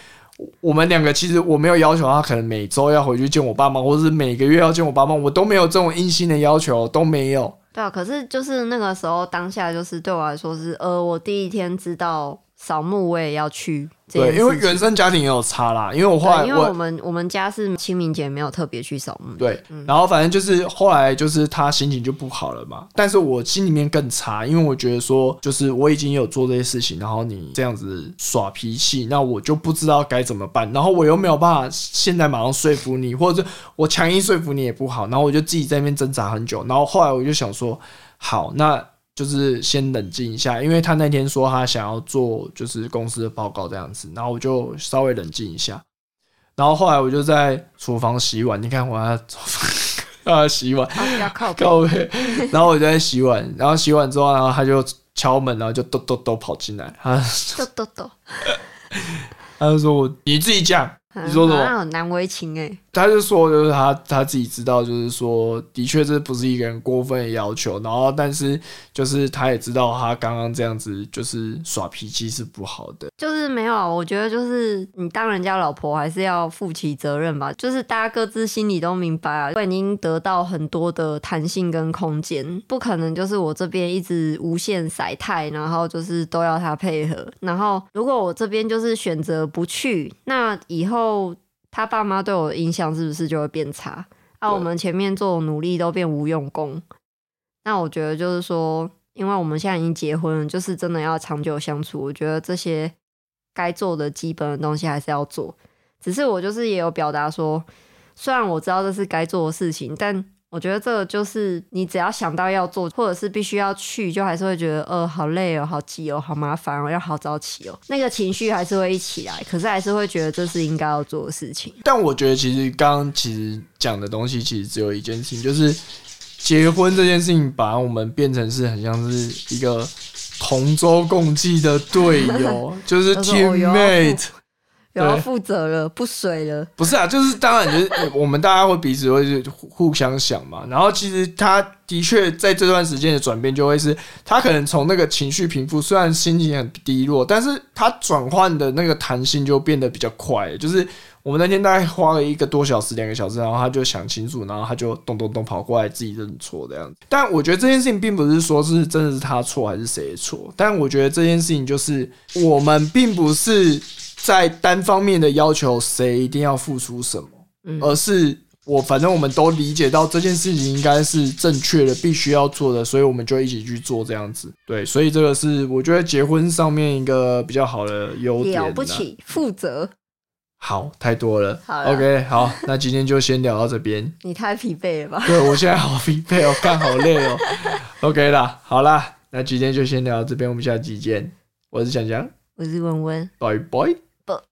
[0.62, 7.52] 我们两个其实我没有要求他可能每周要回去见我爸妈，或者是每个月要见我爸妈，我都没有这种硬性的要求，都没有。
[7.78, 13.88] 对啊，可是就是那个时候当下，就是对我来说是，呃，我第一天知道扫墓，我也要去。
[14.10, 15.92] 对，因为原生家庭也有差啦。
[15.92, 19.36] 因为我后来，因为我们我们家是清明节没有特别去扫墓。
[19.36, 22.88] 对，然后反正就是后来就是他心情就不好了嘛。
[22.94, 30.72] 但是我心里面更差，因为我觉得说，就是我已经有做这些事情，然后你这样子耍脾气，那我就不知道该怎么办。
[30.72, 33.44] 然后我又没有办法现在马上说服你，或者
[33.76, 35.06] 我强硬说服你也不好。
[35.06, 36.64] 然后我就自己在那边挣扎很久。
[36.66, 37.78] 然后后来我就想说，
[38.16, 38.84] 好，那。
[39.18, 45.82] 就是先冷静一下，因为他那天说他想要做就是公司的报告这样子，然后我就稍微冷静一下，
[46.54, 49.18] 然后后来我就在厨房洗碗，你看我要
[50.32, 50.88] 啊洗碗，
[51.18, 52.08] 要靠背，
[52.52, 54.84] 然后我就在洗碗，然后洗碗之后，然后他就
[55.16, 57.20] 敲门，然后就咚咚咚跑进来，他
[57.58, 58.10] 咚咚咚，
[59.58, 60.88] 他就说我你自己讲。
[61.26, 61.84] 你说什么？
[61.84, 62.78] 难为情哎。
[62.90, 67.78] 他就说，就是他他自己知道，就是说，的确这不是一个人过分的要求。
[67.80, 68.60] 然后，但是
[68.92, 73.06] 就是他也知道，他刚刚这样子就是耍脾气是不好的。
[73.16, 77.52] 就是没有，我觉得就是你当人家老婆还是要负起责任吧。
[77.52, 87.24] 就是大家各自心里都明白啊，我已经得到很多的弹性跟空间，不可能就是我这边一直无限甩太，然后就是都要他配合。
[87.40, 91.07] 然后如果我这边就是选择不去，那以后。
[91.08, 91.34] 后
[91.70, 94.06] 他爸妈对我的印象是不是就会变差？
[94.40, 96.82] 啊，我们前面做的努力都变无用功。
[97.64, 102.00] 那我觉得就是说，因为我们现在已经结婚了，就是真的要长久相处。
[102.00, 102.92] 我觉得这些
[103.54, 105.56] 该做的基本的东西还是要做。
[106.00, 107.64] 只是我就是也有表达说，
[108.14, 110.24] 虽然我知道这是该做的事情，但。
[110.50, 121.74] 我觉得这个就是你只要想到要做，或者是必须要去，就还是会觉得呃好累哦，好急哦，好麻烦哦，要好早起哦，那个情绪还是会一起来，可是还是会觉得这是应该要做的事情。
[121.84, 125.74] 但我觉得其实刚刚其实讲的东西其实只有一件事情，就是
[126.38, 129.86] 结婚这件事情把我们变成是很像是一个
[130.38, 134.28] 同舟共济的队友， 就是 teammate。
[134.98, 136.66] 要负责了，不水了。
[136.76, 140.64] 不是啊，就是当然就是我们大家会彼此会互相想嘛。
[140.68, 150.56] 然后其实他的确在这段时间的转变，就会是他可能从那个情绪平复，虽然心情很低落，但是他转换的那个弹性就变得比较快。
[150.58, 150.86] 就是
[151.22, 156.96] 我们那天大概花了一个多小时、两个小时，然后他就想清楚，然后他就咚咚咚跑过来自己认错这样子。
[157.08, 163.80] 但我觉得这件事情并不是说是真的是他错还是谁错，但我觉得这件事情就是我们并不是。
[164.18, 174.52] 在单方面的要求谁一定要付出什么，而是我反正我们都理解到这件事情应该是正确的，必须要做的，所以我们就一起去做这样子。
[174.66, 178.60] 对，所以这个是我觉得结婚上面一个比较好的优点。
[178.60, 179.88] 了不起，负责。
[180.60, 181.58] 好，太多了。
[181.66, 184.12] OK，好， 那今天就先聊到这边。
[184.22, 185.24] 你太疲惫了吧？
[185.24, 187.38] 对，我现在好疲惫哦，干好累哦。
[188.02, 191.30] OK 啦，好啦，那今天就先聊到这边，我们下期见。
[191.70, 194.07] 我是强强，我是文文，拜拜。